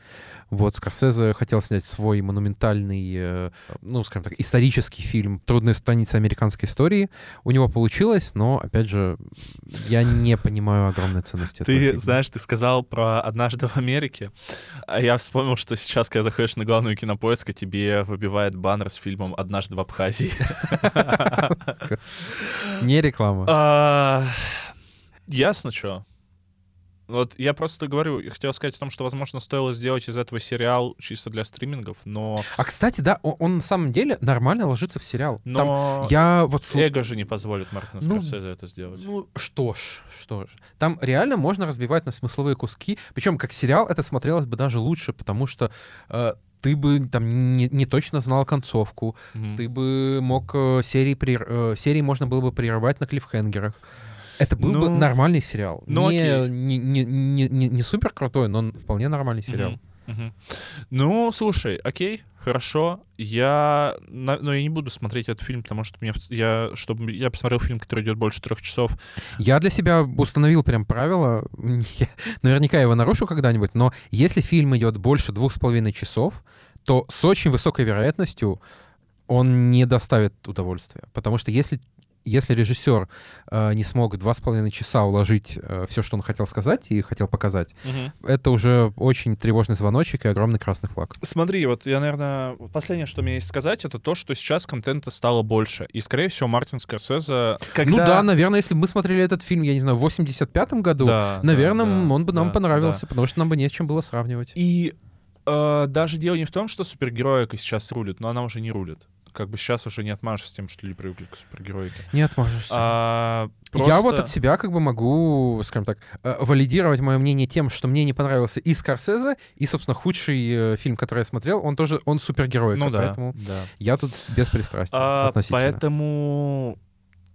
[0.50, 3.50] Вот, Скорсезе хотел снять свой монументальный, э,
[3.82, 7.08] ну, скажем так, исторический фильм «Трудные страницы американской истории».
[7.44, 9.16] У него получилось, но, опять же,
[9.88, 11.98] я не понимаю огромной ценности этого Ты фильма.
[12.00, 14.32] знаешь, ты сказал про «Однажды в Америке»,
[14.86, 19.34] а я вспомнил, что сейчас, когда заходишь на главную кинопоиск, тебе выбивает баннер с фильмом
[19.36, 20.32] «Однажды в Абхазии».
[22.82, 23.44] Не реклама.
[23.48, 24.26] А,
[25.26, 26.04] Ясно, что.
[27.10, 30.40] Вот я просто говорю, я хотел сказать о том, что, возможно, стоило сделать из этого
[30.40, 32.42] сериал чисто для стримингов, но...
[32.56, 35.40] А, кстати, да, о- он, на самом деле нормально ложится в сериал.
[35.44, 36.64] Там Но я вот...
[36.74, 39.00] эго же не позволит Мартину Ну, Скорсезе это сделать.
[39.04, 40.48] Ну, что ж, что ж.
[40.78, 42.98] Там реально можно разбивать на смысловые куски.
[43.14, 45.70] Причем, как сериал, это смотрелось бы даже лучше, потому что
[46.08, 49.16] э, ты бы там не, не точно знал концовку.
[49.34, 49.56] Мгм.
[49.56, 53.74] Ты бы мог э, серии, прер- э, серии можно было бы прерывать на клиффхенгерах.
[54.40, 55.82] Это был бы Ну, нормальный сериал.
[55.86, 59.72] ну, не, не, не, не, не- не супер крутой, но вполне нормальный сериал.
[60.06, 60.34] Мгм, мгм.
[60.90, 63.00] Ну, слушай, окей, хорошо.
[63.18, 67.30] Я, но я не буду смотреть этот фильм, потому что мне, в- я, чтобы я
[67.30, 68.96] посмотрел фильм, который идет больше трех часов.
[69.38, 71.44] Я для себя установил прям правило,
[71.98, 72.08] я
[72.42, 76.42] наверняка его нарушу когда-нибудь, но если фильм идет больше двух с половиной часов,
[76.84, 78.60] то с очень высокой вероятностью
[79.26, 81.02] он не доставит удовольствия.
[81.12, 81.78] Потому что если
[82.24, 83.08] если режиссер
[83.50, 87.00] э, не смог два с половиной часа уложить э, все, что он хотел сказать и
[87.00, 87.74] хотел показать,
[88.22, 91.14] это уже очень тревожный звоночек и огромный красный флаг.
[91.22, 95.42] Смотри, вот я, наверное, последнее, что мне есть сказать, это то, что сейчас контента стало
[95.42, 95.86] больше.
[95.92, 97.58] И, скорее всего, Мартин Скорсезе...
[97.74, 97.90] Когда...
[97.90, 101.06] Ну да, наверное, если бы мы смотрели этот фильм, я не знаю, в 85-м году,
[101.06, 103.06] Да, наверное, да, да, он бы нам да, понравился, да.
[103.08, 104.52] потому что нам бы не с чем было сравнивать.
[104.54, 104.94] И
[105.46, 109.06] э, даже дело не в том, что супергероика сейчас рулит, но она уже не рулит.
[109.32, 111.94] Как бы сейчас уже не отмажешься тем, что люди привыкли к супергероике.
[112.12, 112.72] Не отмажешься.
[112.76, 117.46] А, Я вот просто- от себя как бы могу, скажем так, э, валидировать мое мнение
[117.46, 121.64] тем, что мне не понравился и Скорсезе, и, собственно, худший э, фильм, который я смотрел,
[121.64, 123.64] он тоже, он супергерой, Ну да, поэтому да.
[123.78, 125.58] я тут без пристрастия А, относительно.
[125.60, 126.78] поэтому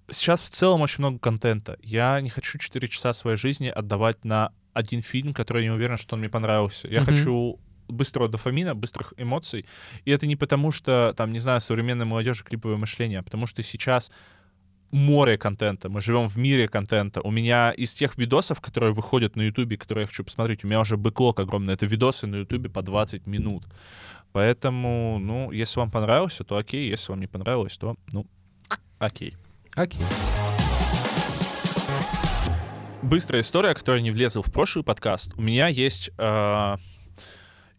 [0.10, 1.78] сейчас в целом очень много контента.
[1.82, 5.98] Я не хочу 4 часа своей жизни отдавать на один фильм, который я не уверен,
[5.98, 6.88] что он мне понравился.
[6.90, 7.06] Я Мгм.
[7.06, 9.66] хочу быстрого дофамина, быстрых эмоций.
[10.06, 13.64] И это не потому, что, там, не знаю, современной молодежи клиповое мышление, а потому что
[13.64, 14.12] сейчас
[14.92, 17.22] море контента, мы живем в мире контента.
[17.22, 20.80] У меня из тех видосов, которые выходят на Ютубе, которые я хочу посмотреть, у меня
[20.80, 21.74] уже бэклог огромный.
[21.74, 23.64] Это видосы на Ютубе по 20 минут.
[24.32, 26.90] Поэтому, ну, если вам понравился, то окей.
[26.90, 28.26] Если вам не понравилось, то, ну,
[29.00, 29.36] окей.
[29.76, 30.02] Окей.
[33.02, 35.34] Быстрая история, которая не влезла в прошлый подкаст.
[35.38, 36.76] У меня есть э,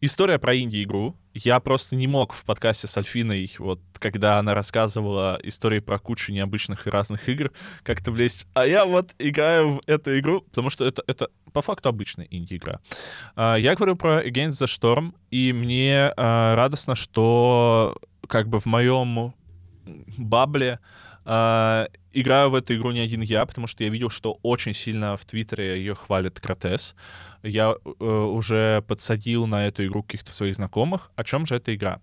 [0.06, 1.16] история про инди-игру.
[1.34, 6.32] Я просто не мог в подкасте с Альфиной, вот когда она рассказывала истории про кучу
[6.32, 7.52] необычных и разных игр,
[7.82, 8.46] как-то влезть.
[8.54, 12.80] А я вот играю в эту игру, потому что это, это по факту обычная инди-игра.
[13.34, 17.96] А, я говорю про Against the Storm, и мне а, радостно, что
[18.28, 19.34] как бы в моем
[20.16, 20.80] бабле
[21.28, 25.16] а, играю в эту игру не один я, потому что я видел, что очень сильно
[25.16, 26.94] в Твиттере ее хвалит Кратес.
[27.42, 31.10] Я э, уже подсадил на эту игру каких-то своих знакомых.
[31.16, 32.00] О чем же эта игра?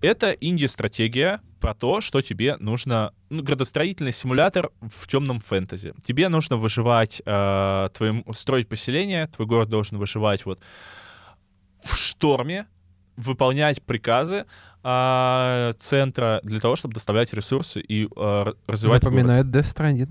[0.00, 3.12] Это инди-стратегия про то, что тебе нужно...
[3.28, 5.92] Ну, градостроительный симулятор в темном фэнтези.
[6.02, 10.58] Тебе нужно выживать, э, твоим, строить поселение, твой город должен выживать вот
[11.84, 12.66] в шторме,
[13.16, 14.46] выполнять приказы
[14.84, 19.14] а, центра для того, чтобы доставлять ресурсы и а, развивать город.
[19.14, 20.10] Напоминает Death Stranding.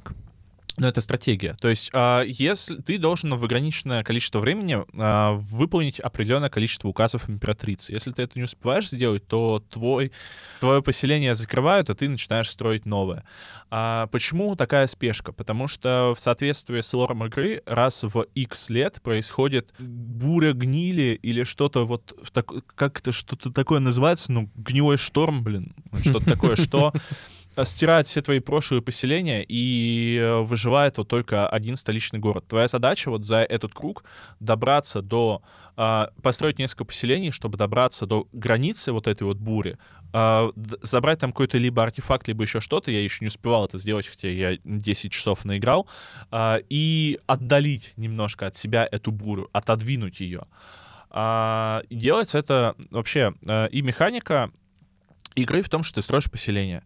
[0.77, 1.55] Но это стратегия.
[1.61, 7.29] То есть, а, если ты должен в ограниченное количество времени а, выполнить определенное количество указов
[7.29, 7.93] императрицы.
[7.93, 10.11] Если ты это не успеваешь сделать, то твой,
[10.59, 13.23] твое поселение закрывают, а ты начинаешь строить новое.
[13.69, 15.31] А почему такая спешка?
[15.31, 21.43] Потому что в соответствии с лором игры раз в X лет происходит буря гнили или
[21.43, 22.51] что-то вот так...
[22.75, 26.93] как это что-то такое называется, ну гнилой шторм, блин, что-то такое, что
[27.63, 32.45] стирает все твои прошлые поселения и э, выживает вот только один столичный город.
[32.47, 34.03] Твоя задача вот за этот круг
[34.39, 35.41] добраться до...
[35.75, 39.77] а, построить несколько поселений, чтобы добраться до границы вот этой вот бури,
[40.11, 44.29] забрать там какой-то либо артефакт, либо еще что-то, я еще не успевал это сделать, хотя
[44.29, 45.87] я 10 часов наиграл,
[46.69, 50.45] и отдалить немножко от себя эту бурю, отодвинуть ее.
[51.09, 54.51] Делается это вообще э, и механика
[55.35, 56.83] игры в том, что ты строишь поселение.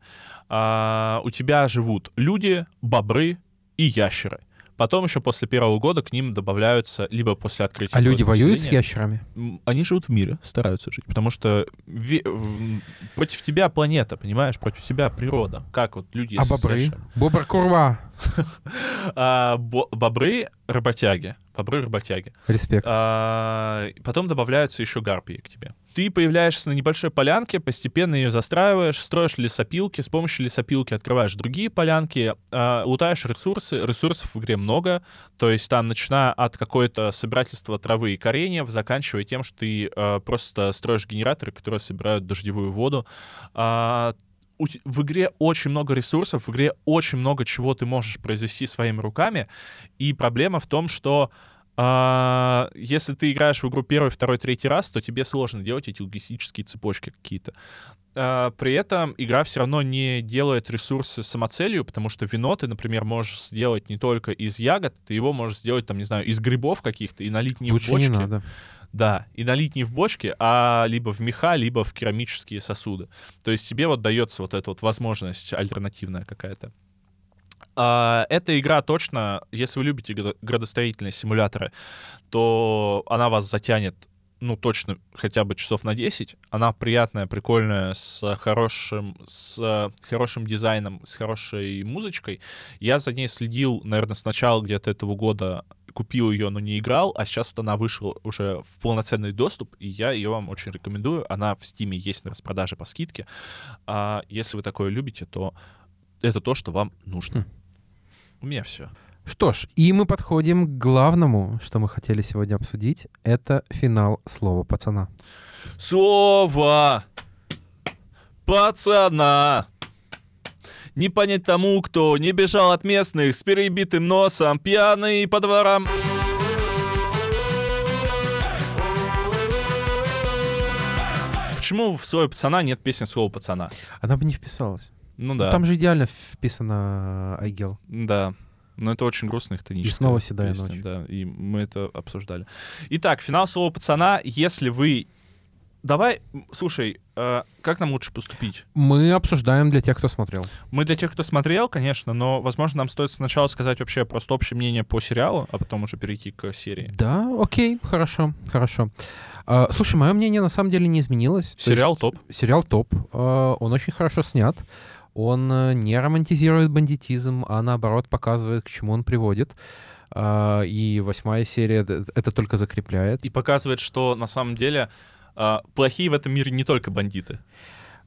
[0.50, 3.38] А, у тебя живут люди, бобры
[3.78, 4.40] и ящеры.
[4.78, 7.98] Потом еще после первого года к ним добавляются, либо после открытия...
[7.98, 9.22] А люди воюют с ящерами?
[9.66, 12.80] Они живут в мире, стараются жить, потому что ве-
[13.16, 15.64] против тебя планета, понимаешь, против тебя природа.
[15.72, 16.80] Как вот люди А с бобры?
[16.80, 17.04] ящерами.
[17.16, 18.00] Бобр Курва.
[19.16, 21.36] А, бо- бобры работяги.
[21.56, 22.34] Бобры работяги.
[22.48, 22.86] Респект.
[22.88, 25.74] А, потом добавляются еще гарпии к тебе.
[25.98, 31.72] Ты появляешься на небольшой полянке, постепенно ее застраиваешь, строишь лесопилки, с помощью лесопилки открываешь другие
[31.72, 33.84] полянки, а, лутаешь ресурсы.
[33.84, 35.02] Ресурсов в игре много,
[35.40, 40.20] то есть там, начиная от какое-то собирательства травы и кореньев, заканчивая тем, что ты а,
[40.20, 43.08] просто строишь генераторы, которые собирают дождевую воду.
[43.56, 44.14] А,
[44.60, 49.48] в игре очень много ресурсов, в игре очень много чего ты можешь произвести своими руками,
[49.98, 51.32] и проблема в том, что
[51.78, 56.02] а, если ты играешь в игру первый, второй, третий раз, то тебе сложно делать эти
[56.02, 57.54] логистические цепочки какие-то.
[58.16, 63.06] А, При этом игра все равно не делает ресурсы самоцелью, потому что вино ты, например,
[63.06, 66.82] можешь сделать не только из ягод, ты его можешь сделать, там, не знаю, из грибов
[66.82, 68.08] каких-то и налить не в Лучше бочки.
[68.08, 68.42] не надо.
[68.92, 73.08] Да, и налить не в бочки, а либо в меха, либо в керамические сосуды.
[73.44, 76.72] То есть тебе вот дается вот эта вот возможность альтернативная какая-то.
[77.80, 81.72] А, эта игра точно, если вы любите градо- градостроительные симуляторы,
[82.32, 83.96] то она вас затянет,
[84.40, 86.38] ну, точно хотя бы часов на 10.
[86.50, 92.42] Она приятная, прикольная, с хорошим, с хорошим дизайном, с хорошей музычкой.
[92.80, 95.64] Я за ней следил, наверное, с начала где-то этого года
[95.94, 99.88] купил ее, но не играл, а сейчас вот она вышла уже в полноценный доступ, и
[99.88, 101.32] я ее вам очень рекомендую.
[101.32, 103.28] Она в Стиме есть на распродаже по скидке.
[103.86, 105.54] А если вы такое любите, то
[106.22, 107.46] это то, что вам нужно.
[108.42, 108.90] У меня все.
[109.26, 113.08] Что ж, и мы подходим к главному, что мы хотели сегодня обсудить.
[113.24, 115.10] Это финал слова пацана.
[115.78, 117.04] Слово
[118.46, 119.68] пацана.
[120.96, 125.86] Не понять тому, кто не бежал от местных с перебитым носом, пьяный по дворам.
[131.56, 133.68] Почему в слове пацана нет песни слова пацана?
[134.00, 134.94] Она бы не вписалась.
[135.18, 135.52] Ну да.
[135.52, 137.78] Там же идеально вписано Айгел.
[137.88, 138.34] Да.
[138.78, 140.82] Но это очень грустно, хтоническая И снова «Седая песня, ночь».
[140.84, 142.46] Да, и мы это обсуждали.
[142.92, 144.22] Итак, финал слова пацана.
[144.24, 145.08] Если вы...
[145.84, 148.66] Давай, слушай, э, как нам лучше поступить?
[148.74, 150.46] Мы обсуждаем для тех, кто смотрел.
[150.70, 154.58] Мы для тех, кто смотрел, конечно, но, возможно, нам стоит сначала сказать вообще просто общее
[154.58, 156.92] мнение по сериалу, а потом уже перейти к серии.
[156.96, 158.90] Да, окей, хорошо, хорошо.
[159.46, 161.56] А, слушай, мое мнение на самом деле не изменилось.
[161.56, 162.16] То Сериал есть топ.
[162.30, 162.94] Сериал топ.
[163.14, 164.58] А, он очень хорошо снят.
[165.18, 169.56] Он э, не романтизирует бандитизм, а наоборот показывает, к чему он приводит.
[170.12, 173.26] А, и восьмая серия это только закрепляет.
[173.26, 174.90] И показывает, что на самом деле
[175.36, 177.40] э, плохие в этом мире не только бандиты.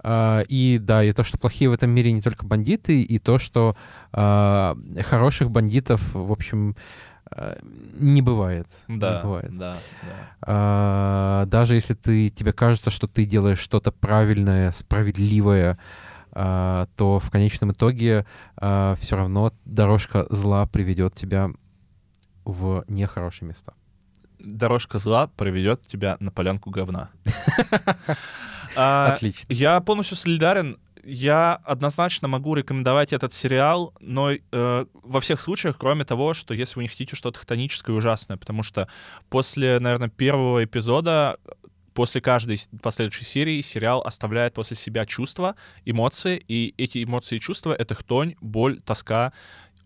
[0.02, 3.38] А, И да, и то, что плохие в этом мире не только бандиты, и то,
[3.40, 3.76] что
[4.12, 6.76] а, хороших бандитов, в общем,
[7.28, 7.58] а,
[7.98, 8.68] не бывает.
[8.86, 9.58] Да, Не бывает.
[9.58, 10.16] да, да.
[10.42, 15.76] А, даже если ты, тебе кажется, что ты делаешь что-то правильное, справедливое,
[16.32, 18.26] а, то в конечном итоге
[18.56, 21.50] все равно дорожка зла приведет тебя
[22.44, 23.74] в нехорошие места.
[24.38, 27.10] Дорожка зла проведет тебя на полянку говна.
[28.76, 29.52] А, Отлично.
[29.52, 30.78] Я полностью солидарен.
[31.02, 34.38] Я однозначно могу рекомендовать этот сериал, но э,
[34.92, 38.62] во всех случаях, кроме того, что если вы не хотите что-то хтоническое и ужасное, потому
[38.62, 38.86] что
[39.28, 41.38] после, наверное, первого эпизода,
[42.00, 47.74] после каждой последующей серии сериал оставляет после себя чувства, эмоции, и эти эмоции и чувства—
[47.78, 49.34] это хтонь, боль, тоска.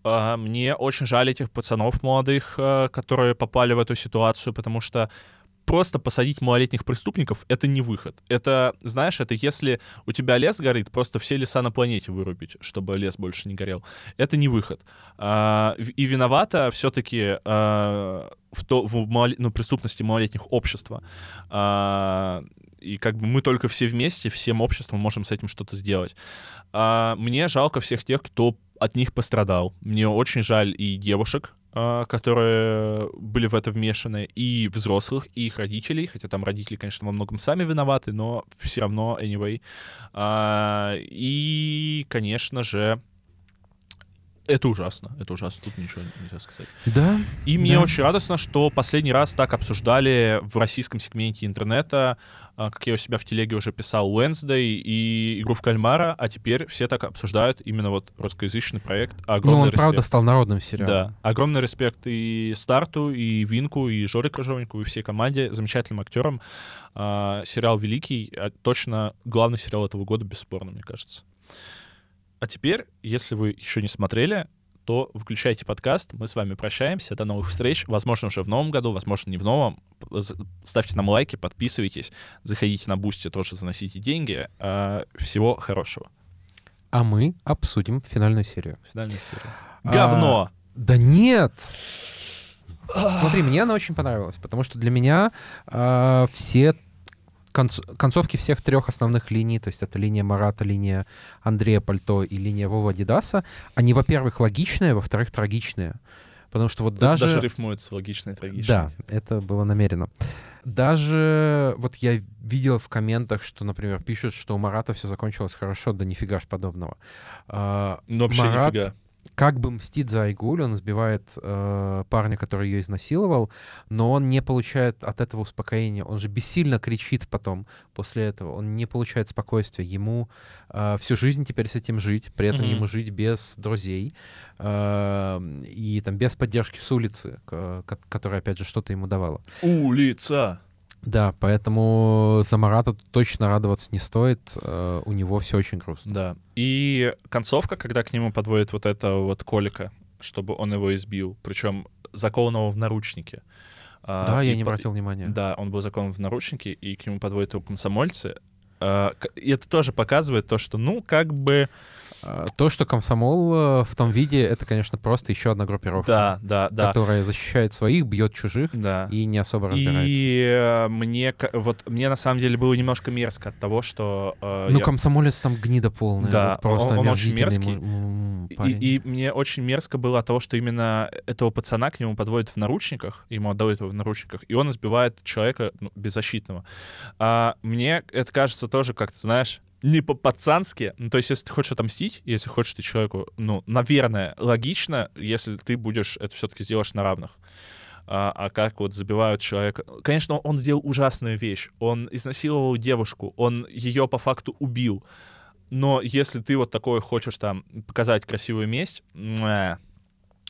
[0.05, 5.11] А, Мне очень жаль этих пацанов молодых, э, которые попали в эту ситуацию, потому что
[5.65, 8.23] просто посадить малолетних преступников— это не выход.
[8.29, 12.97] Это, знаешь, это если у тебя лес горит, просто все леса на планете вырубить, чтобы
[12.99, 13.83] лес больше не горел.
[14.17, 14.81] Это не выход.
[15.19, 21.03] А, И виновата все-таки в, то, в малоле- ну, преступности малолетних общества.
[21.51, 22.43] А,
[22.81, 26.15] И как бы мы только все вместе, всем обществом можем с этим что-то сделать.
[26.73, 29.73] А, Мне жалко всех тех, кто от них пострадал.
[29.81, 35.59] Мне очень жаль и девушек, а, которые были в это вмешаны, и взрослых, и их
[35.59, 39.61] родителей, хотя там родители, конечно, во многом сами виноваты, но все равно, anyway.
[40.12, 43.01] А, И, конечно же,
[44.47, 46.68] это ужасно, это ужасно, тут ничего нельзя сказать.
[46.86, 47.82] Да, И мне Да.
[47.82, 52.18] очень радостно, что последний раз так обсуждали в российском сегменте интернета,
[52.57, 56.28] а, как я у себя в телеге уже писал, Wednesday и игру в кальмара, а
[56.28, 59.16] теперь все так обсуждают именно вот русскоязычный проект.
[59.26, 59.80] ну Огромный он респект.
[59.82, 60.86] правда стал народным сериалом.
[60.95, 66.40] Да, огромный респект и Старту, и Винку, и Жоре Крыжовнику, и всей команде, замечательным актерам.
[66.95, 71.22] А, сериал великий, а точно главный сериал этого года, бесспорно, мне кажется.
[72.45, 74.49] А теперь, если вы еще не смотрели,
[74.84, 78.92] то включайте подкаст, мы с вами прощаемся, до новых встреч, возможно, уже в новом году,
[78.92, 79.82] возможно, не в новом.
[80.62, 84.47] Ставьте нам лайки, подписывайтесь, заходите на Boosty, тоже заносите деньги.
[84.59, 86.11] А, Всего хорошего.
[86.90, 88.76] А мы обсудим финальную серию.
[88.92, 89.51] Финальная серия.
[89.82, 90.51] А, Говно!
[90.74, 91.55] Да нет!
[93.14, 95.32] Смотри, мне она очень понравилась, потому что для меня
[95.66, 96.74] а, все
[97.55, 101.07] конц- концовки всех трех основных линий, то есть это линия Марата, линия
[101.43, 103.45] Андрея Пальто и линия Вова Дидаса,
[103.75, 105.95] они, во-первых, логичные, во-вторых, трагичные.
[106.51, 107.41] Потому что вот Даже, даже...
[107.41, 108.93] рифмуется логично и трагично.
[109.09, 110.09] Да, это было намеренно.
[110.65, 115.93] Даже вот я видел в комментах, что, например, пишут, что у Марата все закончилось хорошо,
[115.93, 116.97] да нифига ж подобного.
[117.49, 118.95] А, Ну, вообще Марат нифига.
[119.35, 123.51] Как бы мстит за Айгуль, он сбивает э, парня, который ее изнасиловал,
[123.89, 126.05] но он не получает от этого успокоения.
[126.05, 128.53] Он же бессильно кричит потом после этого.
[128.53, 129.85] Он не получает спокойствия.
[129.85, 130.29] Ему
[130.70, 132.75] э, всю жизнь теперь с этим жить, при этом Мгм.
[132.77, 134.14] ему жить без друзей
[134.59, 139.41] э, и там без поддержки с улицы, к- ко- которая опять же что-то ему давала.
[139.62, 140.61] Улица.
[141.07, 144.57] Да, поэтому за Марата точно радоваться не стоит.
[144.61, 146.13] э, у него все очень грустно.
[146.13, 146.37] Да.
[146.55, 151.87] И концовка, когда к нему подводит вот это вот Колика, чтобы он его избил, причем
[152.13, 153.43] закованного в наручники.
[154.03, 155.29] А, Да, я и не по- обратил внимания.
[155.29, 158.37] Да, он был закован в наручники, и к нему подводят его комсомольцы.
[158.81, 161.69] А, И это тоже показывает то, что, ну, как бы
[162.57, 166.68] То, что комсомол э, в том виде, это, конечно, просто еще одна группировка, Да, да,
[166.70, 166.87] да.
[166.89, 169.09] которая защищает своих, бьет чужих Да.
[169.11, 170.03] и не особо разбирается.
[170.07, 174.68] И э, мне, вот мне на самом деле было немножко мерзко от того, что э,
[174.70, 176.31] Ну, я- комсомолец там гнида полная.
[176.31, 177.79] Да, вот просто он- он очень мерзкий.
[178.66, 182.51] И, и мне очень мерзко было от того, что именно этого пацана к нему подводят
[182.51, 186.64] в наручниках, ему отдают его в наручниках, и он избивает человека ну, беззащитного.
[187.18, 190.95] А мне это кажется тоже как-то, знаешь, не по-пацански.
[190.97, 195.57] Ну, то есть, если ты хочешь отомстить, если хочешь ты человеку, ну, наверное, логично, если
[195.59, 197.39] ты будешь это все-таки сделаешь на равных.
[198.07, 199.85] А, а как вот забивают человека.
[200.03, 201.68] Конечно, он сделал ужасную вещь.
[201.80, 205.05] Он изнасиловал девушку, он ее по факту убил.
[205.68, 209.03] Но если ты вот такое хочешь там показать красивую месть,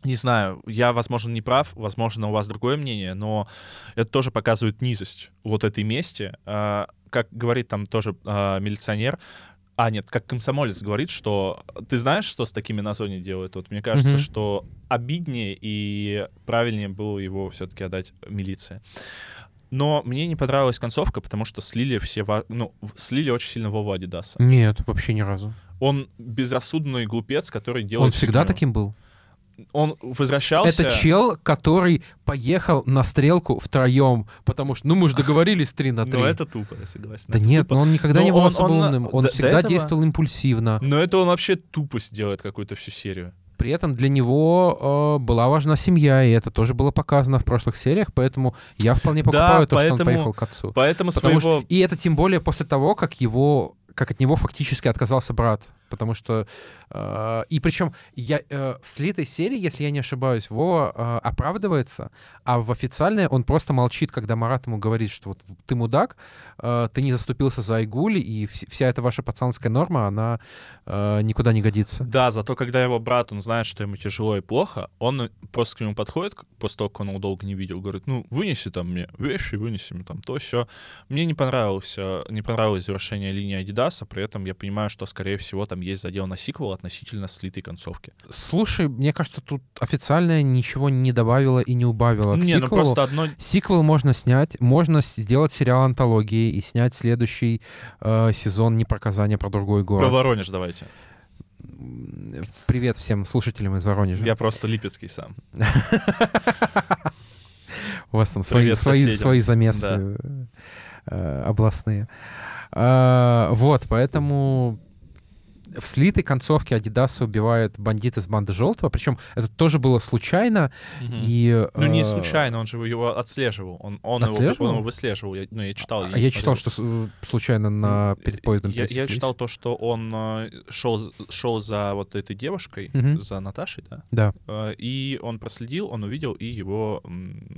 [0.04, 3.48] не знаю, я, возможно, не прав, возможно, у вас другое мнение, но
[3.94, 6.32] это тоже показывает низость вот этой мести.
[6.46, 9.18] А, Как говорит там тоже а, милиционер,
[9.76, 13.56] а, нет, как комсомолец говорит, что ты знаешь, что с такими на зоне делают?
[13.56, 14.18] Вот мне кажется, Мгм.
[14.18, 18.80] что обиднее и правильнее было его все-таки отдать милиции.
[19.70, 24.40] Но мне не понравилась концовка, потому что слили все, ну, слили очень сильно Вову Адидаса.
[24.40, 25.52] Нет, вообще ни разу.
[25.80, 28.04] Он безрассудный глупец, который делает...
[28.06, 28.94] Он всегда таким был.
[29.72, 30.82] Он возвращался...
[30.82, 36.04] Это чел, который поехал на стрелку втроем, потому что, ну, мы же договорились 3 на
[36.06, 36.18] 3.
[36.18, 37.26] Ну, это тупо, я согласен.
[37.28, 37.74] Да Это нет, тупо.
[37.76, 39.08] но он никогда Но не был он- особо он умным.
[39.12, 40.78] Он всегда этого- действовал импульсивно.
[40.82, 43.32] Но это он вообще тупость делает какую-то всю серию.
[43.56, 47.76] При этом для него э, была важна семья, и это тоже было показано в прошлых
[47.76, 50.72] сериях, поэтому я вполне Да, покупаю то, что он поэтому- поехал к отцу.
[50.74, 51.60] Поэтому Потому своего...
[51.60, 55.62] что, и это тем более после того, как его, как от него фактически отказался брат,
[55.94, 56.46] потому что
[56.90, 62.10] э, и причем я э, в слитой серии, если я не ошибаюсь, Вова э, оправдывается,
[62.44, 66.16] а в официальной он просто молчит, когда Марат ему говорит, что вот ты мудак,
[66.58, 70.40] э, ты не заступился за Айгуль, и вс- вся эта ваша пацанская норма, она
[70.86, 72.04] э, никуда не годится.
[72.04, 75.80] Да, зато когда его брат, он знает, что ему тяжело и плохо, он просто к
[75.80, 79.08] нему подходит, после того, как он его долго не видел, говорит, ну, вынеси там мне
[79.18, 80.66] вещи, вынеси мне там то, все.
[81.08, 85.66] Мне не понравилось, не понравилось завершение линии Адидаса, при этом я понимаю, что, скорее всего,
[85.66, 88.12] там есть задел на сиквел относительно слитой концовки.
[88.28, 92.68] Слушай, мне кажется, тут официальная ничего не добавила и не убавила к не, ну сиквелу.
[92.68, 93.26] просто одно...
[93.38, 97.60] Сиквел можно снять, можно сделать сериал антологии и снять следующий
[98.00, 100.12] э, сезон непроказания про другой Про город.
[100.12, 100.86] Воронеж давайте.
[102.66, 104.24] Привет всем слушателям из Воронежа.
[104.24, 105.36] Я просто липецкий сам.
[108.12, 109.96] У вас там свои, свои, свои замесы Да.
[109.98, 110.46] э,
[111.06, 112.08] э, областные.
[112.70, 114.78] А, вот, поэтому
[115.78, 118.90] в слитой концовке Адидаса убивает бандит из банды Желтого.
[118.90, 120.72] Причем это тоже было случайно.
[121.00, 121.22] Мгм.
[121.26, 123.76] И, Ну, не э, случайно, он же его отслеживал.
[123.80, 124.66] Он, он, Его, Отслеживал?
[124.68, 125.34] он его выслеживал.
[125.34, 126.04] Я, ну, я читал.
[126.04, 129.74] а не я читал, что с- случайно на, перед поездом я, я читал то, что
[129.74, 133.20] он э, шел, шел за вот этой девушкой, Мгм.
[133.20, 134.02] за Наташей, да?
[134.10, 134.34] Да.
[134.46, 137.02] Э, И он проследил, он увидел и его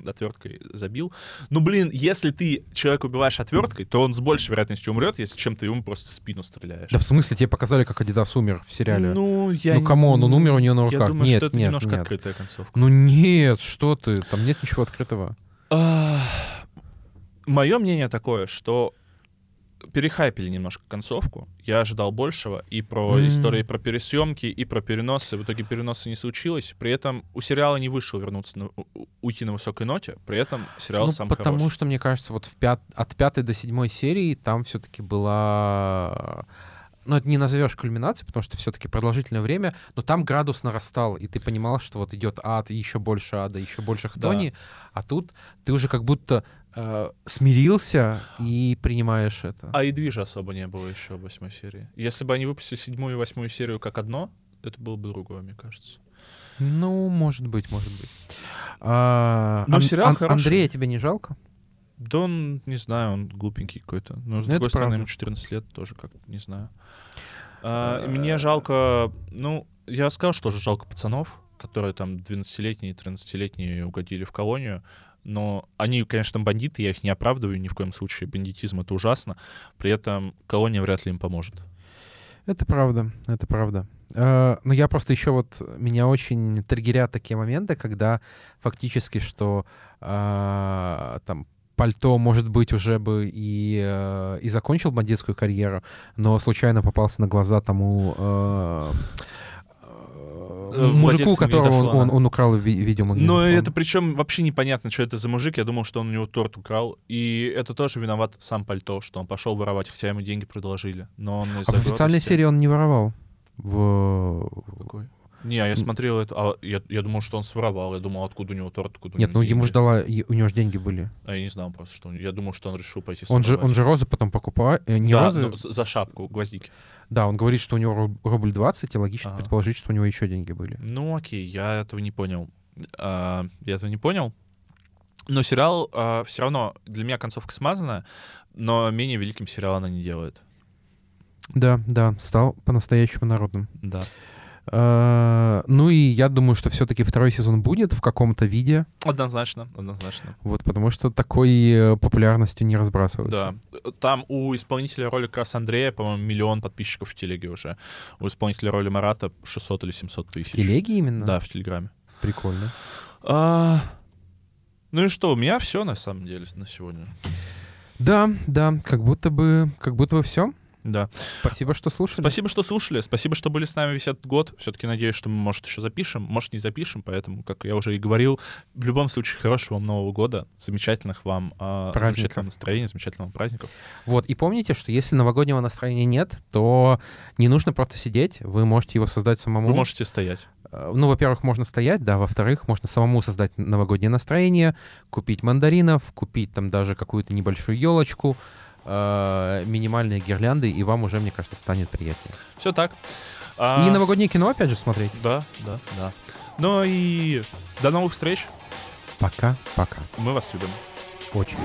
[0.06, 1.12] отверткой забил.
[1.50, 5.56] Ну, блин, если ты человека убиваешь отверткой, то он с большей вероятностью умрет, если чем
[5.56, 6.90] ты ему просто в спину стреляешь.
[6.90, 9.12] Да в смысле, тебе показали, как Адидас умер в сериале?
[9.12, 9.74] Ну, я...
[9.74, 11.08] Ну, come on, он умер у неё на Я руках.
[11.08, 12.00] думаю, Нет, что это нет, немножко нет.
[12.02, 12.78] открытая концовка.
[12.78, 15.34] Ну нет, что ты, там нет ничего открытого.
[17.46, 18.94] Мое мнение такое, что
[19.92, 21.48] перехайпили немножко концовку.
[21.64, 23.26] Я ожидал большего и про М.
[23.26, 25.36] истории про пересъемки, и про переносы.
[25.36, 26.74] В итоге переносы не случилось.
[26.78, 28.70] При этом у сериала не вышло вернуться, на,
[29.20, 30.16] уйти на высокой ноте.
[30.26, 32.80] При этом сериал ну, сам потому что, мне кажется, вот в пят...
[32.94, 36.46] от пятой до седьмой серии там все-таки была...
[37.06, 41.26] Ну, это не назовешь кульминацией, потому что все-таки продолжительное время, но там градус нарастал, и
[41.26, 44.52] ты понимал, что вот идет ад, и еще больше ада, еще больше хтони,
[44.92, 45.32] а тут
[45.64, 46.44] ты уже как будто
[46.74, 49.70] э, смирился и принимаешь это.
[49.72, 51.88] А и движа особо не было еще в восьмой серии.
[51.96, 54.30] Если бы они выпустили седьмую и восьмую серию как одно,
[54.62, 56.00] это было бы другое, мне кажется.
[56.58, 58.10] Ну, может быть, может быть.
[58.80, 60.42] А, Но Ан- сериал Ан- хороший.
[60.42, 61.36] Андрея тебе не жалко?
[61.98, 64.18] Да он, не знаю, он глупенький какой-то.
[64.26, 64.96] Но, с Это другой стороны, правда.
[64.96, 66.68] ему 14 лет тоже как не знаю.
[67.62, 73.84] А, и мне жалко, ну, я сказал, что же жалко пацанов, которые там 12-летние, 13-летние
[73.84, 74.82] угодили в колонию.
[75.24, 78.28] Но они, конечно, бандиты, я их не оправдываю ни в коем случае.
[78.28, 79.36] Бандитизм— это ужасно.
[79.78, 81.54] При этом колония вряд ли им поможет.
[82.44, 83.88] Это правда, это правда.
[84.14, 88.20] Э, Но я просто еще вот меня очень триггерят такие моменты, когда
[88.60, 89.66] фактически что
[90.00, 95.82] а, там пальто, может быть, уже бы и, э, и закончил бандитскую карьеру,
[96.16, 98.90] но случайно попался на глаза тому э,
[100.74, 103.26] э, мужику, которого он, он, он украл ви- видеомагнитофон.
[103.26, 105.58] Но это причем вообще непонятно, что это за мужик.
[105.58, 106.98] Я думал, что он у него торт украл.
[107.08, 111.06] И это тоже виноват сам пальто, что он пошел воровать, хотя ему деньги предложили.
[111.16, 113.12] Но он А в официальной серии он не воровал.
[113.58, 114.48] В...
[114.78, 115.04] Какой?
[115.44, 118.52] Не, а я смотрел это, а я, я думал, что он своровал, я думал, откуда
[118.52, 119.66] у него торт, откуда у Нет, него ну ему деньги.
[119.66, 121.08] же дала, у него же деньги были.
[121.24, 123.56] А я не знал просто, что он- я думал, что он решил пойти Он же,
[123.56, 124.88] он же розы потом покупает.
[124.88, 125.42] Не да, розы.
[125.42, 126.70] ну, за шапку, гвоздики.
[127.10, 129.38] Да, он говорит, что у него руб- рубль 20, и логично Ага.
[129.40, 130.76] предположить, что у него еще деньги были.
[130.80, 132.48] Ну, окей, я этого не понял.
[132.98, 134.32] А, я этого не понял.
[135.28, 135.88] Но сериал
[136.26, 138.04] все равно для меня концовка смазанная,
[138.54, 140.40] но менее великим сериал она не делает.
[141.54, 143.68] Да, да, стал по-настоящему народным.
[143.82, 144.02] Да.
[144.72, 150.36] А, Ну и я думаю, что все-таки второй сезон будет в каком-то виде, Однозначно, однозначно.
[150.42, 153.54] вот, потому что такой э, популярностью не разбрасываются.
[153.72, 153.90] Да.
[154.00, 157.76] Там у исполнителя роли как раз Андрея, по-моему, миллион подписчиков в телеге уже.
[158.20, 160.52] У исполнителя роли Марата 600 или 700 В тысяч.
[160.52, 161.24] телеге именно?
[161.24, 161.90] Да, в Телеграме.
[162.20, 162.72] Прикольно.
[163.22, 163.80] А,
[164.92, 167.06] Ну и что, у меня все на самом деле на сегодня.
[167.98, 170.52] Да, да, как будто бы, как будто бы все.
[170.86, 171.10] Да.
[171.40, 172.20] Спасибо, что слушали.
[172.20, 173.00] Спасибо, что слушали.
[173.00, 174.54] Спасибо, что были с нами весь этот год.
[174.58, 177.02] Все-таки надеюсь, что мы, может, еще запишем, может, не запишем.
[177.02, 178.38] Поэтому, как я уже и говорил,
[178.74, 182.14] в любом случае, хорошего вам Нового года, замечательных вам Праздников.
[182.16, 183.70] замечательного настроения, замечательного праздников.
[184.06, 187.00] Вот, и помните, что если новогоднего настроения нет, то
[187.36, 189.68] не нужно просто сидеть, вы можете его создать самому.
[189.68, 190.48] Вы можете стоять.
[190.70, 194.76] Э, Ну, во-первых, можно стоять, да, во-вторых, можно самому создать новогоднее настроение,
[195.10, 198.36] купить мандаринов, купить там даже какую-то небольшую елочку,
[198.86, 202.34] э, минимальные гирлянды, и вам уже, мне кажется, станет приятнее.
[202.56, 202.92] Все так.
[202.92, 202.94] И
[203.58, 205.10] А, новогоднее кино, опять же, смотреть.
[205.22, 206.12] Да, да, да.
[206.58, 207.42] Ну и
[207.82, 208.46] до новых встреч.
[209.18, 209.98] Пока-пока.
[210.18, 210.68] Мы вас любим.
[211.32, 211.58] Очень.